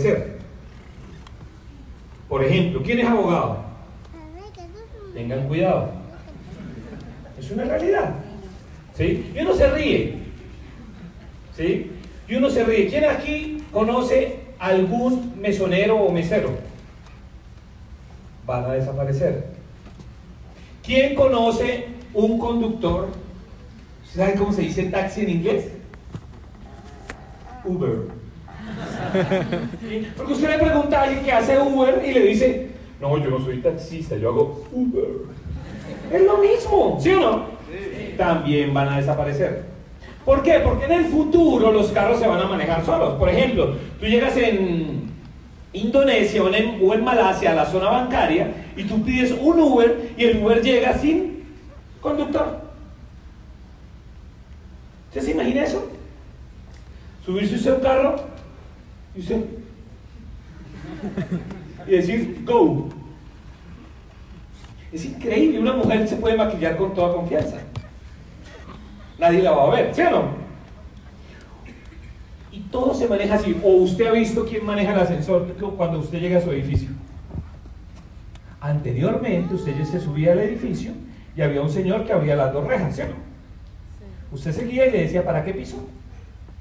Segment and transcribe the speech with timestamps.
[0.00, 0.38] desaparecer.
[2.28, 3.64] Por ejemplo, ¿quién es abogado?
[5.14, 5.90] Tengan cuidado.
[7.38, 8.14] Es una realidad.
[8.96, 9.32] ¿Sí?
[9.34, 10.18] Y uno se ríe.
[11.56, 11.90] ¿Sí?
[12.28, 12.88] Y uno se ríe.
[12.88, 16.50] ¿Quién aquí conoce algún mesonero o mesero?
[18.46, 19.46] Van a desaparecer.
[20.84, 23.08] ¿Quién conoce un conductor?
[24.04, 25.68] ¿Saben cómo se dice taxi en inglés?
[27.64, 28.19] Uber.
[30.16, 32.68] Porque usted le pregunta a alguien que hace Uber y le dice,
[33.00, 35.04] no, yo no soy taxista, yo hago Uber.
[36.12, 37.44] Es lo mismo, ¿sí o no?
[38.16, 39.64] También van a desaparecer.
[40.24, 40.60] ¿Por qué?
[40.60, 43.14] Porque en el futuro los carros se van a manejar solos.
[43.14, 45.10] Por ejemplo, tú llegas en
[45.72, 50.12] Indonesia o en, o en Malasia a la zona bancaria y tú pides un Uber
[50.16, 51.44] y el Uber llega sin
[52.00, 52.60] conductor.
[55.08, 55.88] ¿Usted se imagina eso?
[57.24, 58.16] Subirse usted a un carro
[59.14, 59.44] y usted
[61.86, 62.88] y decir go.
[64.92, 67.58] Es increíble, una mujer se puede maquillar con toda confianza.
[69.18, 70.40] Nadie la va a ver, ¿sí o no?
[72.50, 73.56] Y todo se maneja así.
[73.62, 76.88] O usted ha visto quién maneja el ascensor cuando usted llega a su edificio.
[78.60, 80.92] Anteriormente usted ya se subía al edificio
[81.36, 83.14] y había un señor que abría las dos rejas, ¿sí o no?
[84.32, 85.76] Usted seguía y le decía, ¿para qué piso?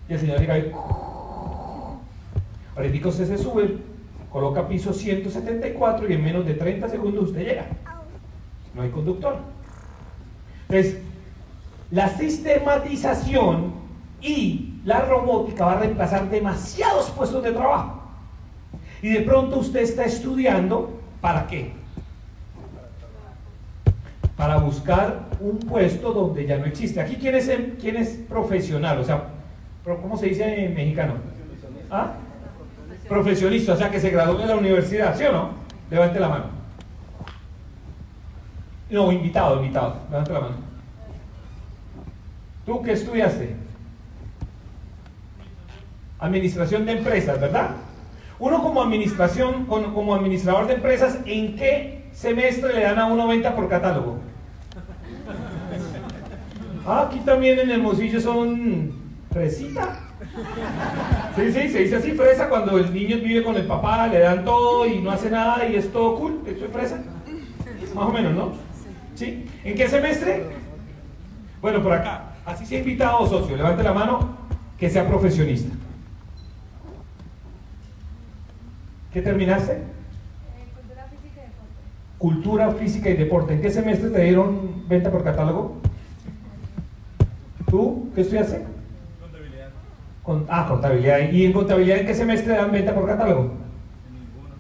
[0.07, 0.71] Y el señor llega y...
[2.79, 3.77] Ahorita se sube,
[4.31, 7.65] coloca piso 174 y en menos de 30 segundos usted llega.
[8.73, 9.35] No hay conductor.
[10.69, 11.01] Entonces,
[11.91, 13.73] la sistematización
[14.21, 18.01] y la robótica va a reemplazar demasiados puestos de trabajo.
[19.01, 21.73] Y de pronto usted está estudiando, ¿para qué?
[24.37, 27.01] Para buscar un puesto donde ya no existe.
[27.01, 28.99] Aquí, ¿quién es, quién es profesional?
[28.99, 29.31] O sea,
[29.83, 31.15] ¿cómo se dice en mexicano?
[31.91, 32.13] ¿Ah?
[33.09, 35.49] Profesionista, o sea, que se graduó de la universidad, ¿sí o no?
[35.89, 36.45] Levante la mano.
[38.91, 39.95] No, invitado, invitado.
[40.11, 40.55] Levante la mano.
[42.67, 43.55] ¿Tú qué estudiaste?
[46.19, 47.71] Administración de empresas, ¿verdad?
[48.37, 53.55] Uno como administración, como administrador de empresas, ¿en qué semestre le dan a uno venta
[53.55, 54.19] por catálogo?
[56.85, 58.91] Ah, aquí también en Hermosillo son
[59.31, 60.08] fresita.
[61.35, 64.45] Sí, sí, se dice así, fresa, cuando el niño vive con el papá, le dan
[64.45, 67.01] todo y no hace nada y es todo cool, eso es fresa.
[67.95, 68.51] Más o menos, ¿no?
[69.15, 69.45] ¿Sí?
[69.63, 70.45] ¿En qué semestre?
[71.61, 72.35] Bueno, por acá.
[72.45, 74.37] Así se ha invitado, socio, levante la mano,
[74.77, 75.75] que sea profesionista.
[79.13, 79.81] ¿Qué terminaste?
[80.75, 82.17] cultura física y deporte.
[82.17, 83.53] Cultura física y deporte.
[83.53, 85.77] ¿En qué semestre te dieron venta por catálogo?
[87.69, 88.78] ¿Tú qué estudiaste?
[90.29, 91.31] Con, ah, contabilidad.
[91.31, 93.51] ¿Y en contabilidad en qué semestre dan venta por catálogo?
[94.11, 94.53] Ninguno.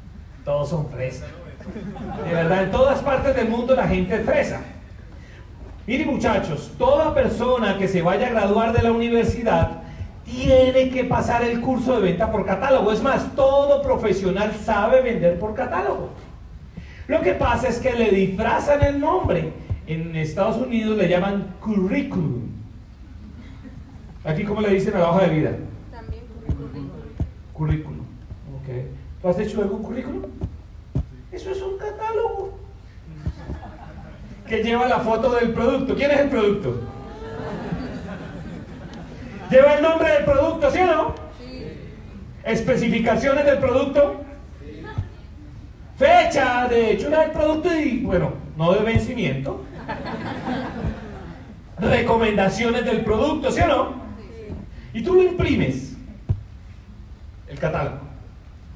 [0.43, 1.29] Todos son fresas.
[2.25, 4.61] De verdad, en todas partes del mundo la gente es fresa.
[5.85, 9.83] Miren muchachos, toda persona que se vaya a graduar de la universidad
[10.25, 12.91] tiene que pasar el curso de venta por catálogo.
[12.91, 16.09] Es más, todo profesional sabe vender por catálogo.
[17.05, 19.53] Lo que pasa es que le disfrazan el nombre.
[19.85, 22.48] En Estados Unidos le llaman curriculum.
[24.23, 25.51] Aquí, ¿cómo le dicen a la hoja de vida?
[25.91, 26.89] También currículum.
[27.53, 28.05] Currículum.
[28.61, 28.91] Okay.
[29.21, 30.23] ¿Tú has hecho algún currículum?
[31.31, 32.59] Eso es un catálogo.
[34.45, 35.95] Que lleva la foto del producto.
[35.95, 36.81] ¿Quién es el producto?
[39.49, 41.15] ¿Lleva el nombre del producto, sí o no?
[42.43, 44.21] ¿Especificaciones del producto?
[45.97, 49.63] Fecha de hechura del producto y, bueno, no de vencimiento.
[51.79, 54.08] Recomendaciones del producto, ¿sí o no?
[54.93, 55.95] Y tú lo imprimes,
[57.47, 57.99] el catálogo,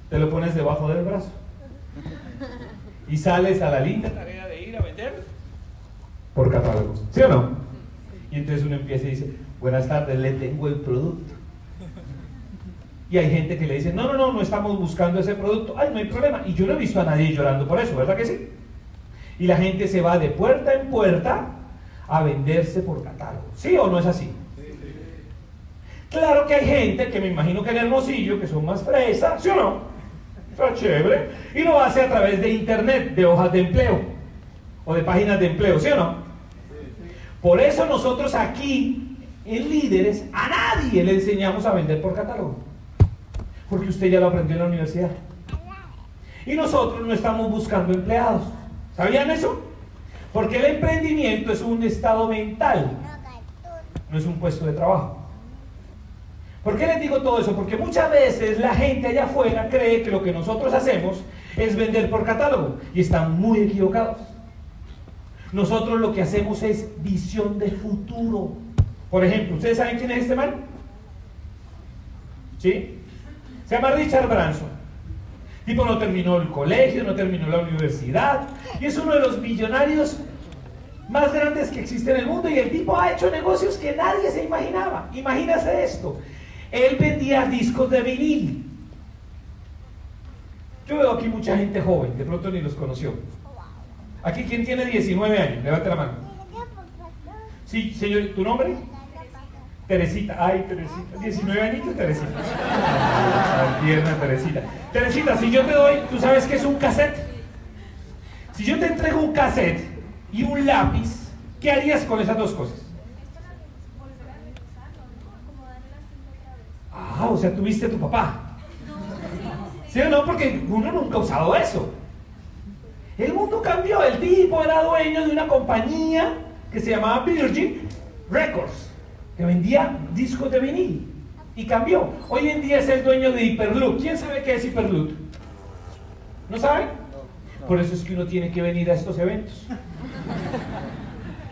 [0.10, 1.32] te lo pones debajo del brazo
[3.08, 5.24] y sales a la linda tarea de ir a vender
[6.34, 7.50] por catálogo, ¿sí o no?
[8.32, 11.34] Y entonces uno empieza y dice, buenas tardes, le tengo el producto.
[13.10, 15.76] Y hay gente que le dice, no, no, no, no estamos buscando ese producto.
[15.78, 16.42] Ay, no hay problema.
[16.48, 18.50] Y yo no he visto a nadie llorando por eso, ¿verdad que sí?
[19.38, 21.50] Y la gente se va de puerta en puerta
[22.08, 23.46] a venderse por catálogo.
[23.56, 24.32] ¿Sí o no es así?
[26.14, 29.50] Claro que hay gente que me imagino que en Hermosillo, que son más fresas, ¿sí
[29.50, 29.80] o no?
[30.52, 31.32] Está chévere.
[31.56, 34.00] Y lo hace a través de internet, de hojas de empleo
[34.86, 36.18] o de páginas de empleo, ¿sí o no?
[37.42, 42.58] Por eso nosotros aquí, en líderes, a nadie le enseñamos a vender por catálogo.
[43.68, 45.10] Porque usted ya lo aprendió en la universidad.
[46.46, 48.44] Y nosotros no estamos buscando empleados.
[48.96, 49.64] ¿Sabían eso?
[50.32, 52.92] Porque el emprendimiento es un estado mental,
[54.12, 55.23] no es un puesto de trabajo.
[56.64, 57.56] ¿Por qué les digo todo eso?
[57.56, 61.22] Porque muchas veces la gente allá afuera cree que lo que nosotros hacemos
[61.58, 64.18] es vender por catálogo y están muy equivocados.
[65.52, 68.54] Nosotros lo que hacemos es visión de futuro.
[69.12, 70.56] Por ejemplo, ¿ustedes saben quién es este man?
[72.58, 72.98] ¿Sí?
[73.66, 74.70] Se llama Richard Branson.
[75.66, 78.48] Tipo no terminó el colegio, no terminó la universidad
[78.80, 80.18] y es uno de los millonarios
[81.10, 84.32] más grandes que existe en el mundo y el tipo ha hecho negocios que nadie
[84.32, 85.10] se imaginaba.
[85.14, 86.20] Imagínese esto.
[86.74, 88.66] Él vendía discos de vinil.
[90.88, 93.14] Yo veo aquí mucha gente joven, de pronto ni los conoció.
[94.24, 95.64] Aquí, ¿quién tiene 19 años?
[95.64, 96.12] Levante la mano.
[97.66, 98.76] Sí, señor, ¿tu nombre?
[99.88, 102.28] Teresita, ay, Teresita, 19 añitos, Teresita.
[103.60, 104.62] Ay, tierna Teresita.
[104.92, 107.18] Teresita, si yo te doy, ¿tú sabes qué es un cassette?
[108.54, 109.84] Si yo te entrego un cassette
[110.32, 111.30] y un lápiz,
[111.62, 112.80] ¿qué harías con esas dos cosas?
[114.00, 115.52] Volver a revisarlo, ¿no?
[115.52, 116.64] Como darle la cinta otra vez.
[117.24, 118.58] Ah, o sea, tuviste a tu papá.
[119.88, 120.26] ¿Sí o no?
[120.26, 121.90] Porque uno nunca ha usado eso.
[123.18, 124.04] El mundo cambió.
[124.04, 126.34] El tipo era dueño de una compañía
[126.70, 127.88] que se llamaba Virgin
[128.30, 128.90] Records,
[129.38, 131.14] que vendía discos de vinil.
[131.56, 132.10] Y cambió.
[132.28, 134.02] Hoy en día es el dueño de Hyperloop.
[134.02, 135.12] ¿Quién sabe qué es Hyperloop?
[136.50, 136.90] ¿No saben?
[137.66, 139.66] Por eso es que uno tiene que venir a estos eventos.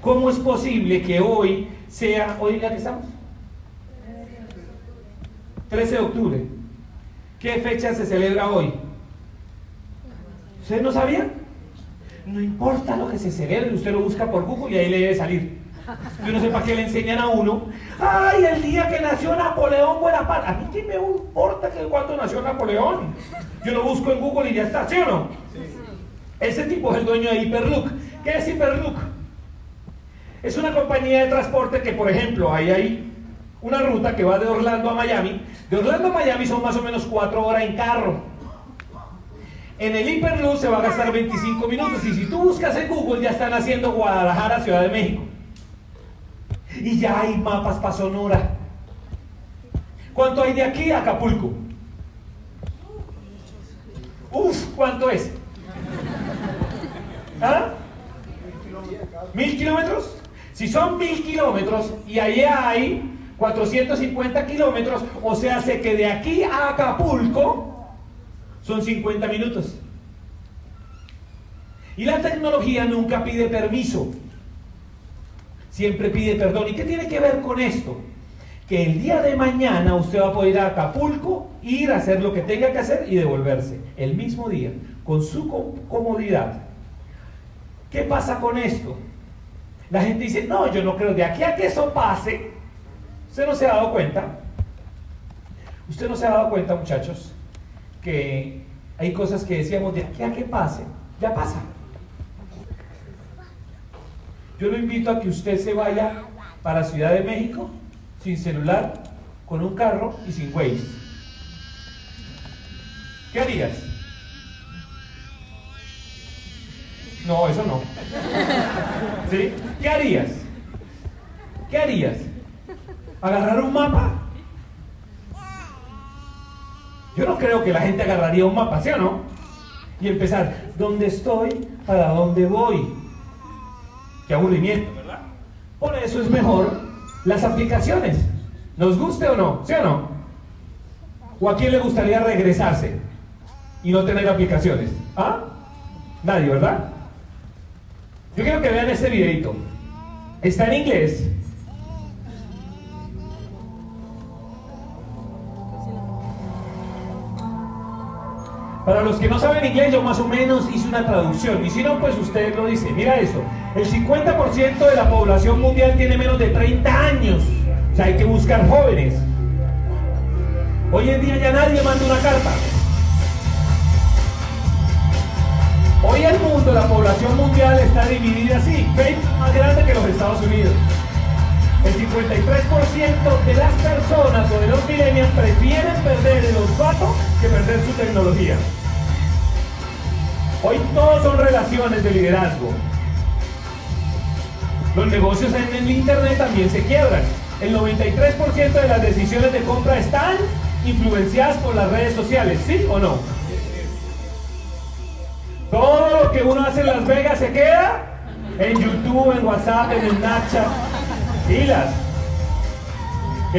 [0.02, 3.06] ¿Cómo es posible que hoy sea, hoy ya que estamos?
[5.72, 6.46] 13 de octubre.
[7.40, 8.74] ¿Qué fecha se celebra hoy?
[10.62, 11.32] ¿Ustedes no sabían?
[12.26, 15.16] No importa lo que se celebre, usted lo busca por Google y ahí le debe
[15.16, 15.62] salir.
[16.26, 17.68] Yo no sé para qué le enseñan a uno.
[18.00, 20.48] ¡Ay, el día que nació Napoleón Bonaparte!
[20.48, 23.16] A mí qué me importa que cuándo nació Napoleón.
[23.66, 25.30] Yo lo busco en Google y ya está, ¿sí o no?
[26.42, 27.88] Ese tipo es el dueño de Hyperloop.
[28.26, 28.98] ¿Qué es Hyperloop?
[30.44, 33.11] Es una compañía de transporte que, por ejemplo, ahí hay
[33.62, 35.42] una ruta que va de Orlando a Miami.
[35.70, 38.22] De Orlando a Miami son más o menos cuatro horas en carro.
[39.78, 43.22] En el Hyperloop se va a gastar 25 minutos y si tú buscas en Google
[43.22, 45.24] ya están haciendo Guadalajara, Ciudad de México.
[46.80, 48.52] Y ya hay mapas para Sonora.
[50.14, 51.54] ¿Cuánto hay de aquí a Acapulco?
[54.32, 55.32] Uf, ¿cuánto es?
[57.42, 57.70] ¿Ah?
[59.34, 60.18] ¿Mil kilómetros?
[60.54, 63.11] Si son mil kilómetros y allá hay
[63.42, 67.88] 450 kilómetros, o sea, sé que de aquí a Acapulco
[68.62, 69.80] son 50 minutos.
[71.98, 74.12] Y la tecnología nunca pide permiso,
[75.72, 76.68] siempre pide perdón.
[76.70, 78.00] ¿Y qué tiene que ver con esto?
[78.70, 82.22] Que el día de mañana usted va a poder ir a Acapulco, ir a hacer
[82.22, 84.72] lo que tenga que hacer y devolverse el mismo día,
[85.04, 86.62] con su com- comodidad.
[87.90, 89.00] ¿Qué pasa con esto?
[89.90, 92.51] La gente dice, no, yo no creo, de aquí a que eso pase,
[93.32, 94.40] usted no se ha dado cuenta.
[95.90, 97.32] Usted no se ha dado cuenta, muchachos,
[98.02, 98.62] que
[98.98, 100.84] hay cosas que decíamos de aquí a que pase,
[101.20, 101.62] ya pasa.
[104.60, 106.24] Yo lo invito a que usted se vaya
[106.62, 107.70] para Ciudad de México
[108.22, 109.02] sin celular,
[109.46, 110.86] con un carro y sin Waze.
[113.32, 113.78] ¿Qué harías?
[117.26, 117.82] No, eso no.
[119.30, 119.54] ¿Sí?
[119.82, 120.32] ¿Qué harías?
[121.70, 122.31] ¿Qué harías?
[123.22, 124.14] ¿Agarrar un mapa?
[127.16, 129.22] Yo no creo que la gente agarraría un mapa, ¿sí o no?
[130.00, 131.68] Y empezar, ¿dónde estoy?
[131.86, 132.94] ¿Para dónde voy?
[134.28, 135.20] Qué aburrimiento, ¿verdad?
[135.80, 136.82] Por eso es mejor
[137.26, 138.18] las aplicaciones.
[138.78, 139.62] ¿Nos guste o no?
[139.66, 140.10] ¿Sí o no?
[141.40, 143.00] ¿O a quién le gustaría regresarse
[143.84, 144.90] y no tener aplicaciones?
[145.16, 145.44] ¿Ah?
[146.24, 146.90] Nadie, ¿verdad?
[148.36, 149.54] Yo quiero que vean este videito.
[150.42, 151.28] Está en inglés.
[158.86, 161.64] Para los que no saben inglés, yo más o menos hice una traducción.
[161.64, 162.90] Y si no, pues usted lo dice.
[162.92, 163.44] Mira eso.
[163.76, 167.44] El 50% de la población mundial tiene menos de 30 años.
[167.94, 169.16] O sea, hay que buscar jóvenes.
[170.92, 172.50] Hoy en día ya nadie manda una carta.
[176.04, 178.88] Hoy el mundo, la población mundial está dividida así.
[178.96, 180.74] Facebook más grande que los Estados Unidos.
[181.84, 187.80] El 53% de las personas o de los millennials prefieren perder el olfato que perder
[187.84, 188.56] su tecnología.
[190.64, 192.72] Hoy todos son relaciones de liderazgo.
[194.96, 197.24] Los negocios en el Internet también se quiebran.
[197.62, 200.36] El 93% de las decisiones de compra están
[200.86, 203.18] influenciadas por las redes sociales, ¿sí o no?
[205.72, 208.04] Todo lo que uno hace en Las Vegas se queda
[208.60, 210.91] en YouTube, en WhatsApp, en Snapchat.
[211.52, 211.94] Pilas.
[213.50, 213.58] ¿Ok?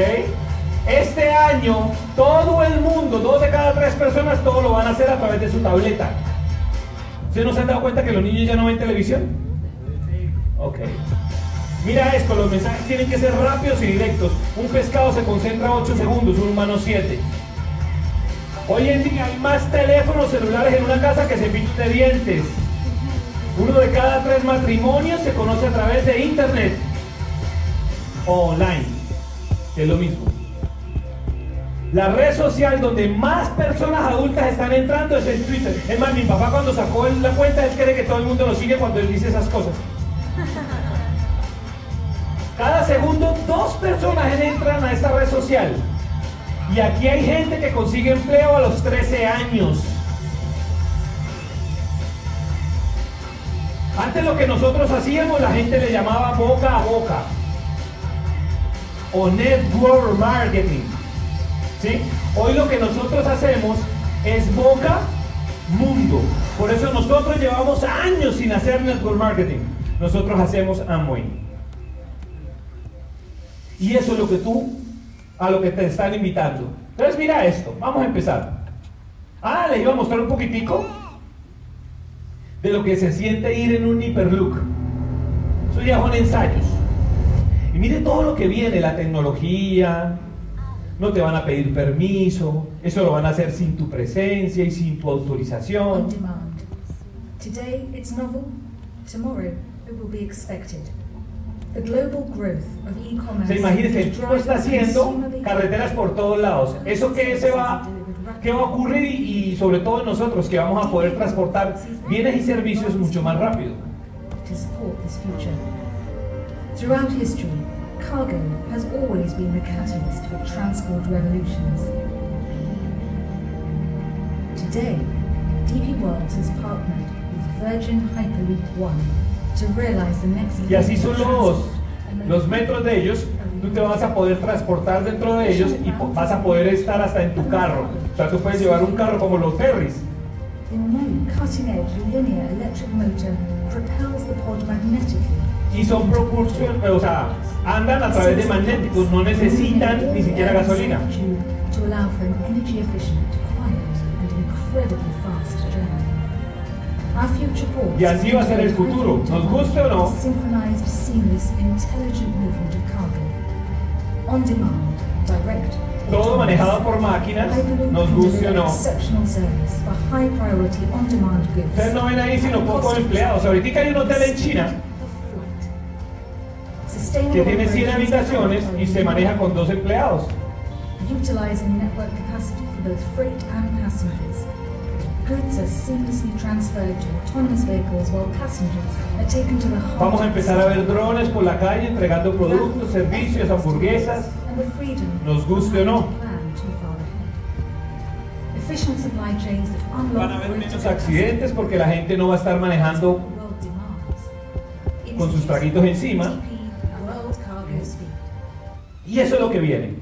[0.88, 5.10] Este año, todo el mundo, dos de cada tres personas, todo lo van a hacer
[5.10, 6.10] a través de su tableta.
[7.28, 9.36] ¿Ustedes no se han dado cuenta que los niños ya no ven televisión?
[10.58, 10.78] Ok.
[11.84, 14.32] Mira esto, los mensajes tienen que ser rápidos y directos.
[14.56, 17.18] Un pescado se concentra 8 segundos, un humano 7.
[18.68, 22.44] Hoy en día hay más teléfonos celulares en una casa que cepillos de dientes.
[23.58, 26.91] Uno de cada tres matrimonios se conoce a través de internet
[28.26, 28.84] online,
[29.74, 30.24] que es lo mismo.
[31.92, 35.82] La red social donde más personas adultas están entrando es en Twitter.
[35.88, 38.54] Es más, mi papá cuando sacó la cuenta, él cree que todo el mundo lo
[38.54, 39.72] sigue cuando él dice esas cosas.
[42.56, 45.74] Cada segundo dos personas entran a esta red social.
[46.74, 49.80] Y aquí hay gente que consigue empleo a los 13 años.
[53.98, 57.24] Antes lo que nosotros hacíamos, la gente le llamaba boca a boca.
[59.12, 60.80] O network marketing.
[61.80, 62.00] ¿Sí?
[62.36, 63.78] Hoy lo que nosotros hacemos
[64.24, 65.00] es boca
[65.78, 66.20] mundo.
[66.58, 69.58] Por eso nosotros llevamos años sin hacer network marketing.
[70.00, 71.24] Nosotros hacemos Amway.
[73.78, 74.72] Y eso es lo que tú,
[75.38, 76.68] a lo que te están invitando.
[76.90, 78.62] Entonces mira esto, vamos a empezar.
[79.40, 80.86] Ah, les iba a mostrar un poquitico
[82.62, 84.58] de lo que se siente ir en un hiperlook.
[85.72, 86.71] Eso ya son ensayos.
[87.74, 90.18] Y mire todo lo que viene, la tecnología,
[90.98, 94.70] no te van a pedir permiso, eso lo van a hacer sin tu presencia y
[94.70, 96.02] sin tu autorización.
[96.02, 96.52] On demand.
[97.42, 98.44] Today it's novel,
[99.10, 99.52] tomorrow
[99.88, 100.80] it will be expected.
[101.74, 106.76] The global growth of e-commerce Se imagínense, tú driving está haciendo carreteras por todos lados.
[106.84, 107.88] ¿Eso qué, se va,
[108.42, 109.04] qué va a ocurrir?
[109.04, 113.38] Y, y sobre todo nosotros que vamos a poder transportar bienes y servicios mucho más
[113.38, 113.72] rápido.
[116.76, 117.61] Throughout history,
[118.08, 118.38] cargo
[118.70, 121.80] has always been the catalyst for transport revolutions.
[124.56, 124.98] Today,
[125.66, 128.98] DP World has partnered with Virgin Hyperloop One
[129.58, 131.66] to realize the next Y así son los,
[132.28, 133.26] los metros de ellos.
[133.60, 137.22] Tú te vas a poder transportar dentro de ellos y vas a poder estar hasta
[137.22, 137.88] en tu carro.
[138.12, 140.00] O sea, tú puedes llevar un carro como los ferries.
[140.70, 143.36] The new cutting-edge linear electric motor
[143.72, 145.40] propels the pod magnetically.
[145.74, 147.28] Y son propulsión, o sea,
[147.64, 150.98] andan a través de magnéticos, no necesitan ni siquiera gasolina.
[150.98, 153.26] To allow for an energy efficient,
[153.56, 156.04] quiet, and incredibly fast journey.
[157.16, 160.14] Our future ports Y así va a ser el futuro, nos guste o no.
[160.20, 163.22] Synchronized, seamless, intelligent movement of cargo.
[164.28, 165.91] On demand, direct.
[166.12, 167.48] Todo manejado por máquinas,
[167.90, 168.66] nos guste o no.
[171.70, 173.46] Ustedes no ven ahí sino pocos empleados.
[173.46, 174.74] Ahorita hay un hotel en China
[177.32, 180.26] que tiene 100 habitaciones y se maneja con dos empleados.
[189.98, 194.26] Vamos a empezar a ver drones por la calle entregando productos, servicios, hamburguesas.
[195.24, 196.08] Nos guste o no.
[200.14, 203.20] Van a haber Muchos accidentes porque la gente no va a estar manejando
[205.18, 206.24] con sus traguitos encima.
[206.24, 208.06] Speed.
[209.06, 209.94] Y eso es lo que viene.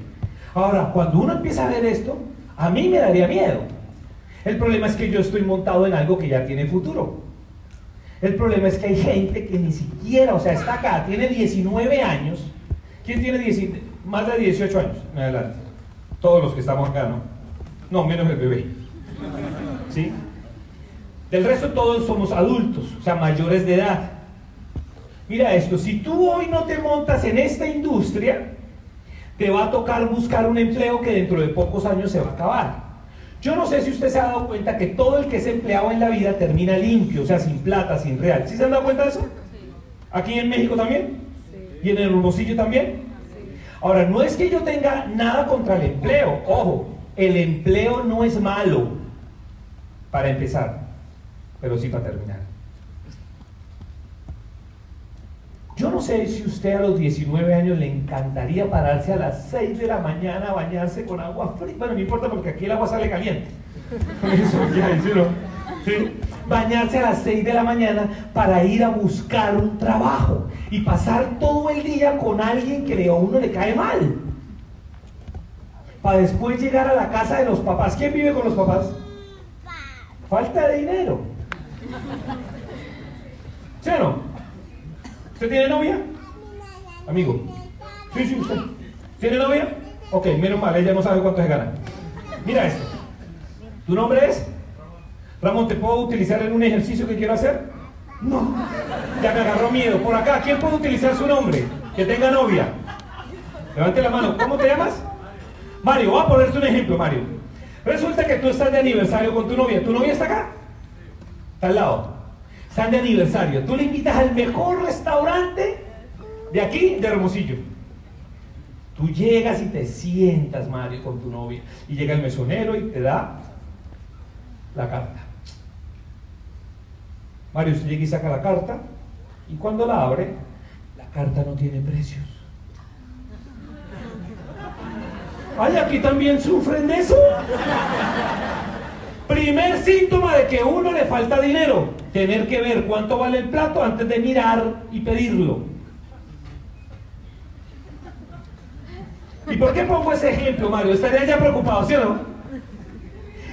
[0.53, 2.17] Ahora, cuando uno empieza a ver esto,
[2.57, 3.61] a mí me daría miedo.
[4.45, 7.21] El problema es que yo estoy montado en algo que ya tiene futuro.
[8.21, 12.01] El problema es que hay gente que ni siquiera, o sea, está acá, tiene 19
[12.01, 12.45] años.
[13.03, 13.57] ¿Quién tiene 10
[14.05, 14.97] más de 18 años?
[15.13, 15.57] En adelante.
[16.19, 17.21] Todos los que estamos acá, ¿no?
[17.89, 18.65] No, menos el bebé.
[19.89, 20.11] ¿Sí?
[21.29, 24.11] Del resto todos somos adultos, o sea, mayores de edad.
[25.29, 28.51] Mira esto, si tú hoy no te montas en esta industria,
[29.37, 32.33] te va a tocar buscar un empleo que dentro de pocos años se va a
[32.33, 32.83] acabar.
[33.41, 35.89] Yo no sé si usted se ha dado cuenta que todo el que es empleado
[35.89, 38.43] en la vida termina limpio, o sea, sin plata, sin real.
[38.47, 39.25] ¿Sí se han dado cuenta de eso?
[40.11, 41.17] ¿Aquí en México también?
[41.81, 43.10] ¿Y en el Hermosillo también?
[43.81, 48.39] Ahora, no es que yo tenga nada contra el empleo, ojo, el empleo no es
[48.39, 48.89] malo
[50.11, 50.81] para empezar,
[51.59, 52.39] pero sí para terminar.
[55.75, 59.79] Yo no sé si usted a los 19 años le encantaría pararse a las 6
[59.79, 61.73] de la mañana a bañarse con agua fría.
[61.75, 63.49] Bueno, no importa porque aquí el agua sale caliente.
[64.31, 65.50] Eso ya.
[65.85, 66.19] ¿Sí?
[66.47, 71.39] Bañarse a las 6 de la mañana para ir a buscar un trabajo y pasar
[71.39, 74.15] todo el día con alguien que a uno le cae mal.
[76.01, 77.95] Para después llegar a la casa de los papás.
[77.95, 78.91] ¿Quién vive con los papás?
[80.29, 81.21] Falta de dinero.
[83.81, 84.15] ¿Sí o no?
[85.33, 85.99] ¿Usted tiene novia?
[87.07, 87.43] Amigo.
[88.13, 88.57] Sí, sí, usted.
[89.19, 89.75] ¿Tiene novia?
[90.11, 91.71] Ok, menos mal, ella no sabe cuánto se gana.
[92.45, 92.83] Mira esto.
[93.85, 94.50] ¿Tu nombre es?
[95.41, 97.71] Ramón, ¿te puedo utilizar en un ejercicio que quiero hacer?
[98.21, 98.55] No.
[99.23, 99.97] Ya me agarró miedo.
[99.97, 101.63] Por acá, ¿quién puede utilizar su nombre?
[101.95, 102.69] Que tenga novia.
[103.75, 104.37] Levante la mano.
[104.37, 105.01] ¿Cómo te llamas?
[105.81, 107.21] Mario, voy a ponerte un ejemplo, Mario.
[107.83, 109.83] Resulta que tú estás de aniversario con tu novia.
[109.83, 110.49] ¿Tu novia está acá?
[111.55, 112.13] Está al lado.
[112.69, 113.65] Están de aniversario.
[113.65, 115.83] Tú le invitas al mejor restaurante
[116.53, 117.55] de aquí, de Hermosillo.
[118.95, 121.61] Tú llegas y te sientas, Mario, con tu novia.
[121.89, 123.39] Y llega el mesonero y te da
[124.75, 125.30] la carta.
[127.53, 128.77] Mario se llega y saca la carta.
[129.49, 130.35] Y cuando la abre,
[130.97, 132.23] la carta no tiene precios.
[135.57, 137.15] Ay, aquí también sufren de eso.
[139.27, 143.49] Primer síntoma de que a uno le falta dinero, tener que ver cuánto vale el
[143.49, 145.65] plato antes de mirar y pedirlo.
[149.49, 150.93] ¿Y por qué pongo ese ejemplo, Mario?
[150.93, 152.19] Estaría ya preocupado, ¿sí o no?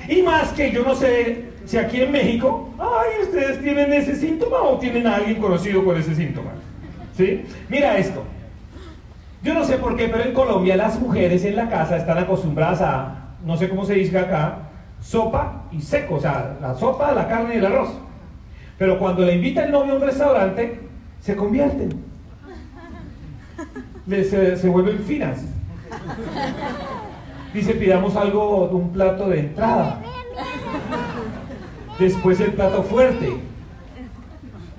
[0.09, 4.63] Y más que yo no sé si aquí en México, ay, ustedes tienen ese síntoma
[4.63, 6.53] o tienen a alguien conocido con ese síntoma.
[7.15, 7.45] ¿Sí?
[7.69, 8.25] Mira esto.
[9.43, 12.81] Yo no sé por qué, pero en Colombia las mujeres en la casa están acostumbradas
[12.81, 14.71] a, no sé cómo se dice acá,
[15.03, 17.91] sopa y seco, o sea, la sopa, la carne y el arroz.
[18.79, 20.81] Pero cuando le invita el novio a un restaurante,
[21.21, 22.03] se convierten.
[24.09, 25.45] Se, se vuelven finas.
[27.53, 30.01] Dice, pidamos algo, un plato de entrada.
[31.99, 33.37] Después el plato fuerte.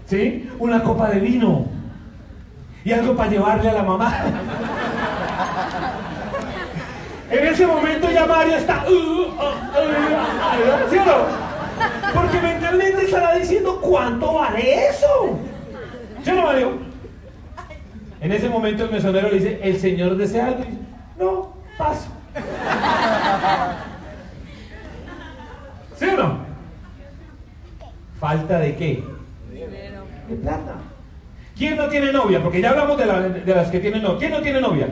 [0.05, 0.49] ¿Sí?
[0.57, 1.65] Una copa de vino.
[2.83, 4.13] Y algo para llevarle a la mamá.
[7.29, 8.85] En ese momento ya Mario está.
[8.87, 9.27] "Uh, uh, uh,
[10.87, 11.49] uh", ¿Sí o no?
[12.13, 15.39] Porque mentalmente estará diciendo cuánto vale eso.
[16.23, 16.79] ¿Sí o no, Mario?
[18.21, 20.63] En ese momento el mesonero le dice, el señor desea algo.
[20.63, 20.79] Y dice,
[21.19, 22.09] no, paso.
[25.97, 26.39] ¿Sí o no?
[28.29, 29.03] ¿Falta de qué?
[30.29, 30.75] De plata.
[31.57, 32.39] ¿Quién no tiene novia?
[32.43, 34.19] Porque ya hablamos de, la- de las que tienen novia.
[34.19, 34.87] ¿Quién no tiene novia?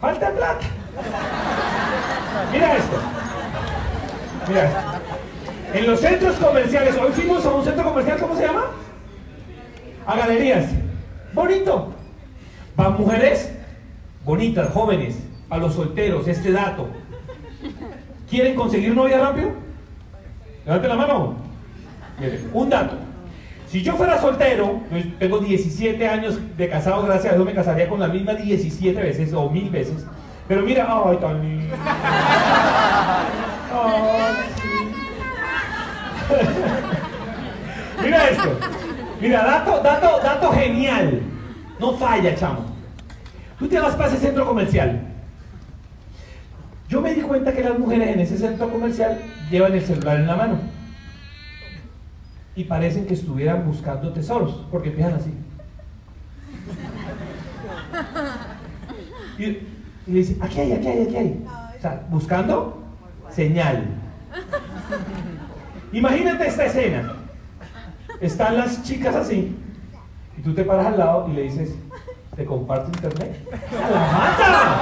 [0.00, 0.66] Falta plata.
[2.50, 2.96] Mira esto.
[4.48, 4.80] Mira esto.
[5.74, 8.62] En los centros comerciales, hoy fuimos a un centro comercial, ¿cómo se llama?
[10.06, 10.70] A galerías.
[11.34, 11.92] Bonito.
[12.74, 13.52] Van mujeres
[14.24, 15.18] bonitas, jóvenes,
[15.50, 16.88] a los solteros, este dato.
[18.30, 19.50] ¿Quieren conseguir novia rápido?
[20.64, 21.45] Levante la mano.
[22.18, 22.96] Mire, un dato.
[23.68, 27.88] Si yo fuera soltero, yo tengo 17 años de casado, gracias a Dios me casaría
[27.88, 30.06] con la misma 17 veces o mil veces.
[30.46, 31.74] Pero mira, ay, tan lindo.
[38.02, 38.58] Mira esto.
[39.20, 41.22] Mira, dato, dato, dato genial.
[41.80, 42.66] No falla, chamo.
[43.58, 45.00] Tú te vas para ese centro comercial.
[46.88, 50.26] Yo me di cuenta que las mujeres en ese centro comercial llevan el celular en
[50.26, 50.75] la mano.
[52.56, 55.32] Y parecen que estuvieran buscando tesoros, porque empiezan así.
[59.38, 59.44] Y,
[60.10, 61.44] le dicen, aquí hay, aquí hay, aquí hay.
[61.76, 62.82] O sea, buscando
[63.30, 63.84] señal.
[65.92, 67.12] Imagínate esta escena.
[68.20, 69.54] Están las chicas así,
[70.38, 71.74] y tú te paras al lado y le dices,
[72.34, 73.46] ¿te comparto internet?
[73.72, 74.78] ¡La mata!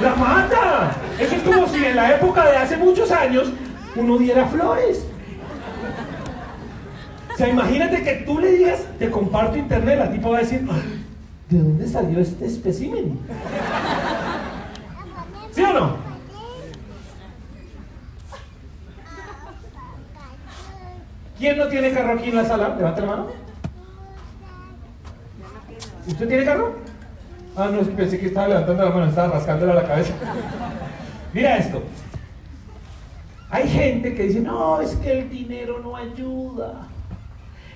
[0.00, 0.90] ¡La mata!
[1.18, 3.52] Eso es como si en la época de hace muchos años
[3.96, 5.04] uno diera flores.
[7.40, 11.06] Sea, imagínate que tú le digas, te comparto internet, la tipa va a decir, "Ay,
[11.48, 13.18] ¿de dónde salió este espécimen?
[15.50, 15.96] ¿Sí o no?
[21.38, 22.76] ¿Quién no tiene carro aquí en la sala?
[22.76, 23.26] Levante la mano.
[26.08, 26.74] ¿Usted tiene carro?
[27.56, 30.12] Ah, no, pensé que estaba levantando la mano, estaba rascándole la cabeza.
[31.32, 31.82] Mira esto.
[33.48, 36.86] Hay gente que dice, no, es que el dinero no ayuda.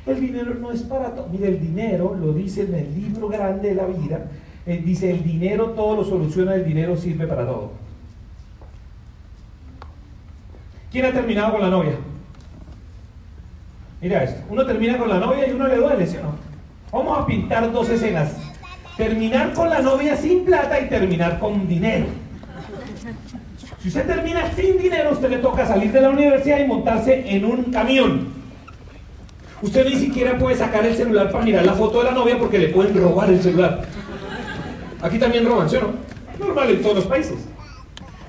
[0.07, 1.29] El dinero no es para todo.
[1.31, 4.27] Mira, el dinero, lo dice en el libro grande de la vida,
[4.67, 7.73] eh, dice, el dinero todo lo soluciona, el dinero sirve para todo.
[10.91, 11.93] ¿Quién ha terminado con la novia?
[14.01, 16.35] Mira esto, uno termina con la novia y uno le duele, ¿sí o no?
[16.93, 18.37] Vamos a pintar dos escenas.
[18.97, 22.07] Terminar con la novia sin plata y terminar con dinero.
[23.81, 27.45] Si usted termina sin dinero, usted le toca salir de la universidad y montarse en
[27.45, 28.34] un camión.
[29.65, 32.59] Usted ni siquiera puede sacar el celular para mirar la foto de la novia porque
[32.59, 33.81] le pueden robar el celular.
[35.01, 35.95] Aquí también roban, ¿sí o no?
[36.39, 37.47] Normal en todos los países.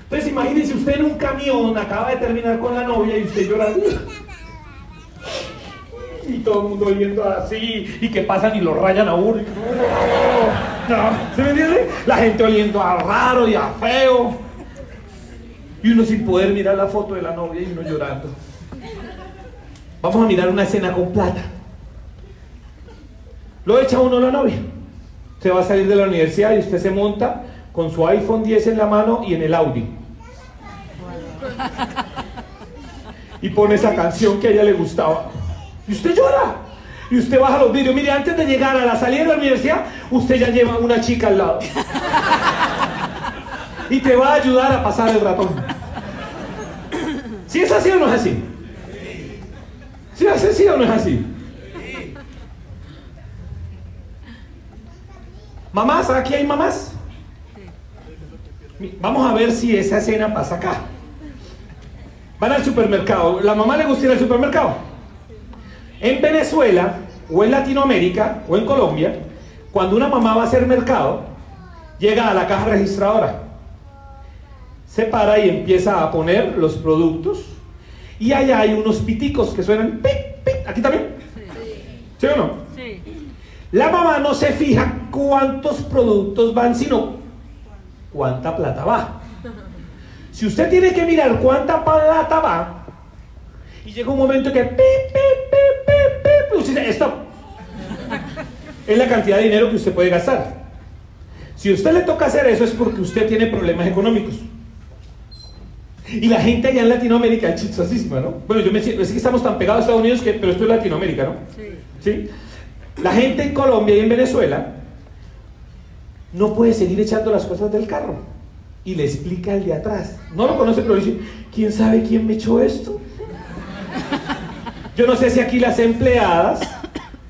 [0.04, 3.68] Entonces imagínese usted en un camión, acaba de terminar con la novia y usted llora.
[6.26, 9.42] y todo el mundo oliendo así, y que pasan y lo rayan a uno.
[10.88, 11.90] no, ¿se me entiende?
[12.06, 14.38] La gente oliendo a raro y a feo.
[15.82, 18.30] Y uno sin poder mirar la foto de la novia y uno llorando.
[20.06, 21.40] Vamos a mirar una escena con plata.
[23.64, 24.54] Lo echa uno la novia.
[25.42, 27.42] Se va a salir de la universidad y usted se monta
[27.72, 29.84] con su iPhone 10 en la mano y en el Audi.
[33.42, 35.28] Y pone esa canción que a ella le gustaba.
[35.88, 36.54] Y usted llora.
[37.10, 37.92] Y usted baja los vídeos.
[37.92, 41.26] Mire, antes de llegar a la salida de la universidad, usted ya lleva una chica
[41.26, 41.58] al lado.
[43.90, 45.48] Y te va a ayudar a pasar el ratón.
[47.48, 48.55] ¿Si es así o no es así?
[50.16, 51.26] ¿Si es así o no es así?
[55.72, 56.92] Mamás, aquí hay mamás.
[59.00, 60.80] Vamos a ver si esa escena pasa acá.
[62.40, 63.40] Van al supermercado.
[63.42, 64.76] ¿La mamá le gusta ir al supermercado?
[66.00, 66.94] En Venezuela,
[67.30, 69.18] o en Latinoamérica, o en Colombia,
[69.70, 71.24] cuando una mamá va a hacer mercado,
[71.98, 73.42] llega a la caja registradora,
[74.86, 77.55] se para y empieza a poner los productos,
[78.18, 80.68] y allá hay unos piticos que suenan pip, pip.
[80.68, 81.16] ¿Aquí también?
[82.18, 82.50] ¿Sí o no?
[82.74, 83.02] Sí.
[83.72, 87.16] La mamá no se fija cuántos productos van, sino
[88.12, 89.20] cuánta plata va.
[90.32, 92.86] Si usted tiene que mirar cuánta plata va,
[93.84, 97.12] y llega un momento que pi, pi, pi, pi, pi, pi, usted dice, stop.
[98.86, 100.66] Es la cantidad de dinero que usted puede gastar.
[101.56, 104.34] Si a usted le toca hacer eso es porque usted tiene problemas económicos.
[106.08, 108.34] Y la gente allá en Latinoamérica es chistosísima, ¿no?
[108.46, 110.64] Bueno, yo me siento, es que estamos tan pegados a Estados Unidos que, pero esto
[110.64, 111.34] es Latinoamérica, ¿no?
[111.56, 111.62] Sí.
[112.00, 112.30] ¿Sí?
[113.02, 114.74] La gente en Colombia y en Venezuela
[116.32, 118.16] no puede seguir echando las cosas del carro.
[118.84, 120.16] Y le explica al de atrás.
[120.34, 121.18] No lo conoce, pero dice,
[121.52, 123.00] ¿quién sabe quién me echó esto?
[124.96, 126.60] Yo no sé si aquí las empleadas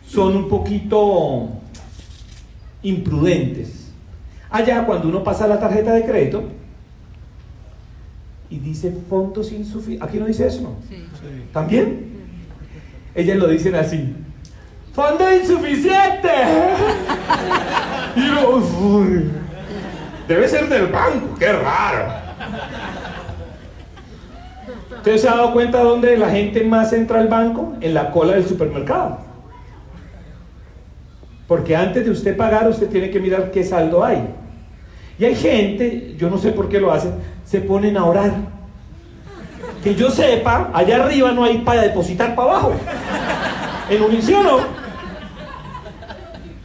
[0.07, 1.49] son un poquito
[2.83, 3.91] imprudentes.
[4.51, 6.45] Allá cuando uno pasa la tarjeta de crédito
[8.51, 10.77] y dice fondos insuficientes, aquí no dice eso, ¿no?
[10.89, 11.05] Sí.
[11.53, 12.07] ¿También?
[13.15, 14.15] Ellas lo dicen así.
[14.93, 16.29] ¡Fondo insuficiente!
[18.17, 19.31] Y uno, uy,
[20.27, 22.15] debe ser del banco, qué raro.
[24.97, 27.75] ¿Usted se ha dado cuenta dónde la gente más entra al banco?
[27.83, 29.19] En la cola del supermercado.
[31.47, 34.27] Porque antes de usted pagar, usted tiene que mirar qué saldo hay.
[35.19, 37.13] Y hay gente, yo no sé por qué lo hacen,
[37.47, 38.33] se ponen a orar.
[39.83, 42.75] Que yo sepa, allá arriba no hay para depositar para abajo.
[43.89, 44.59] En un ¿sí o no?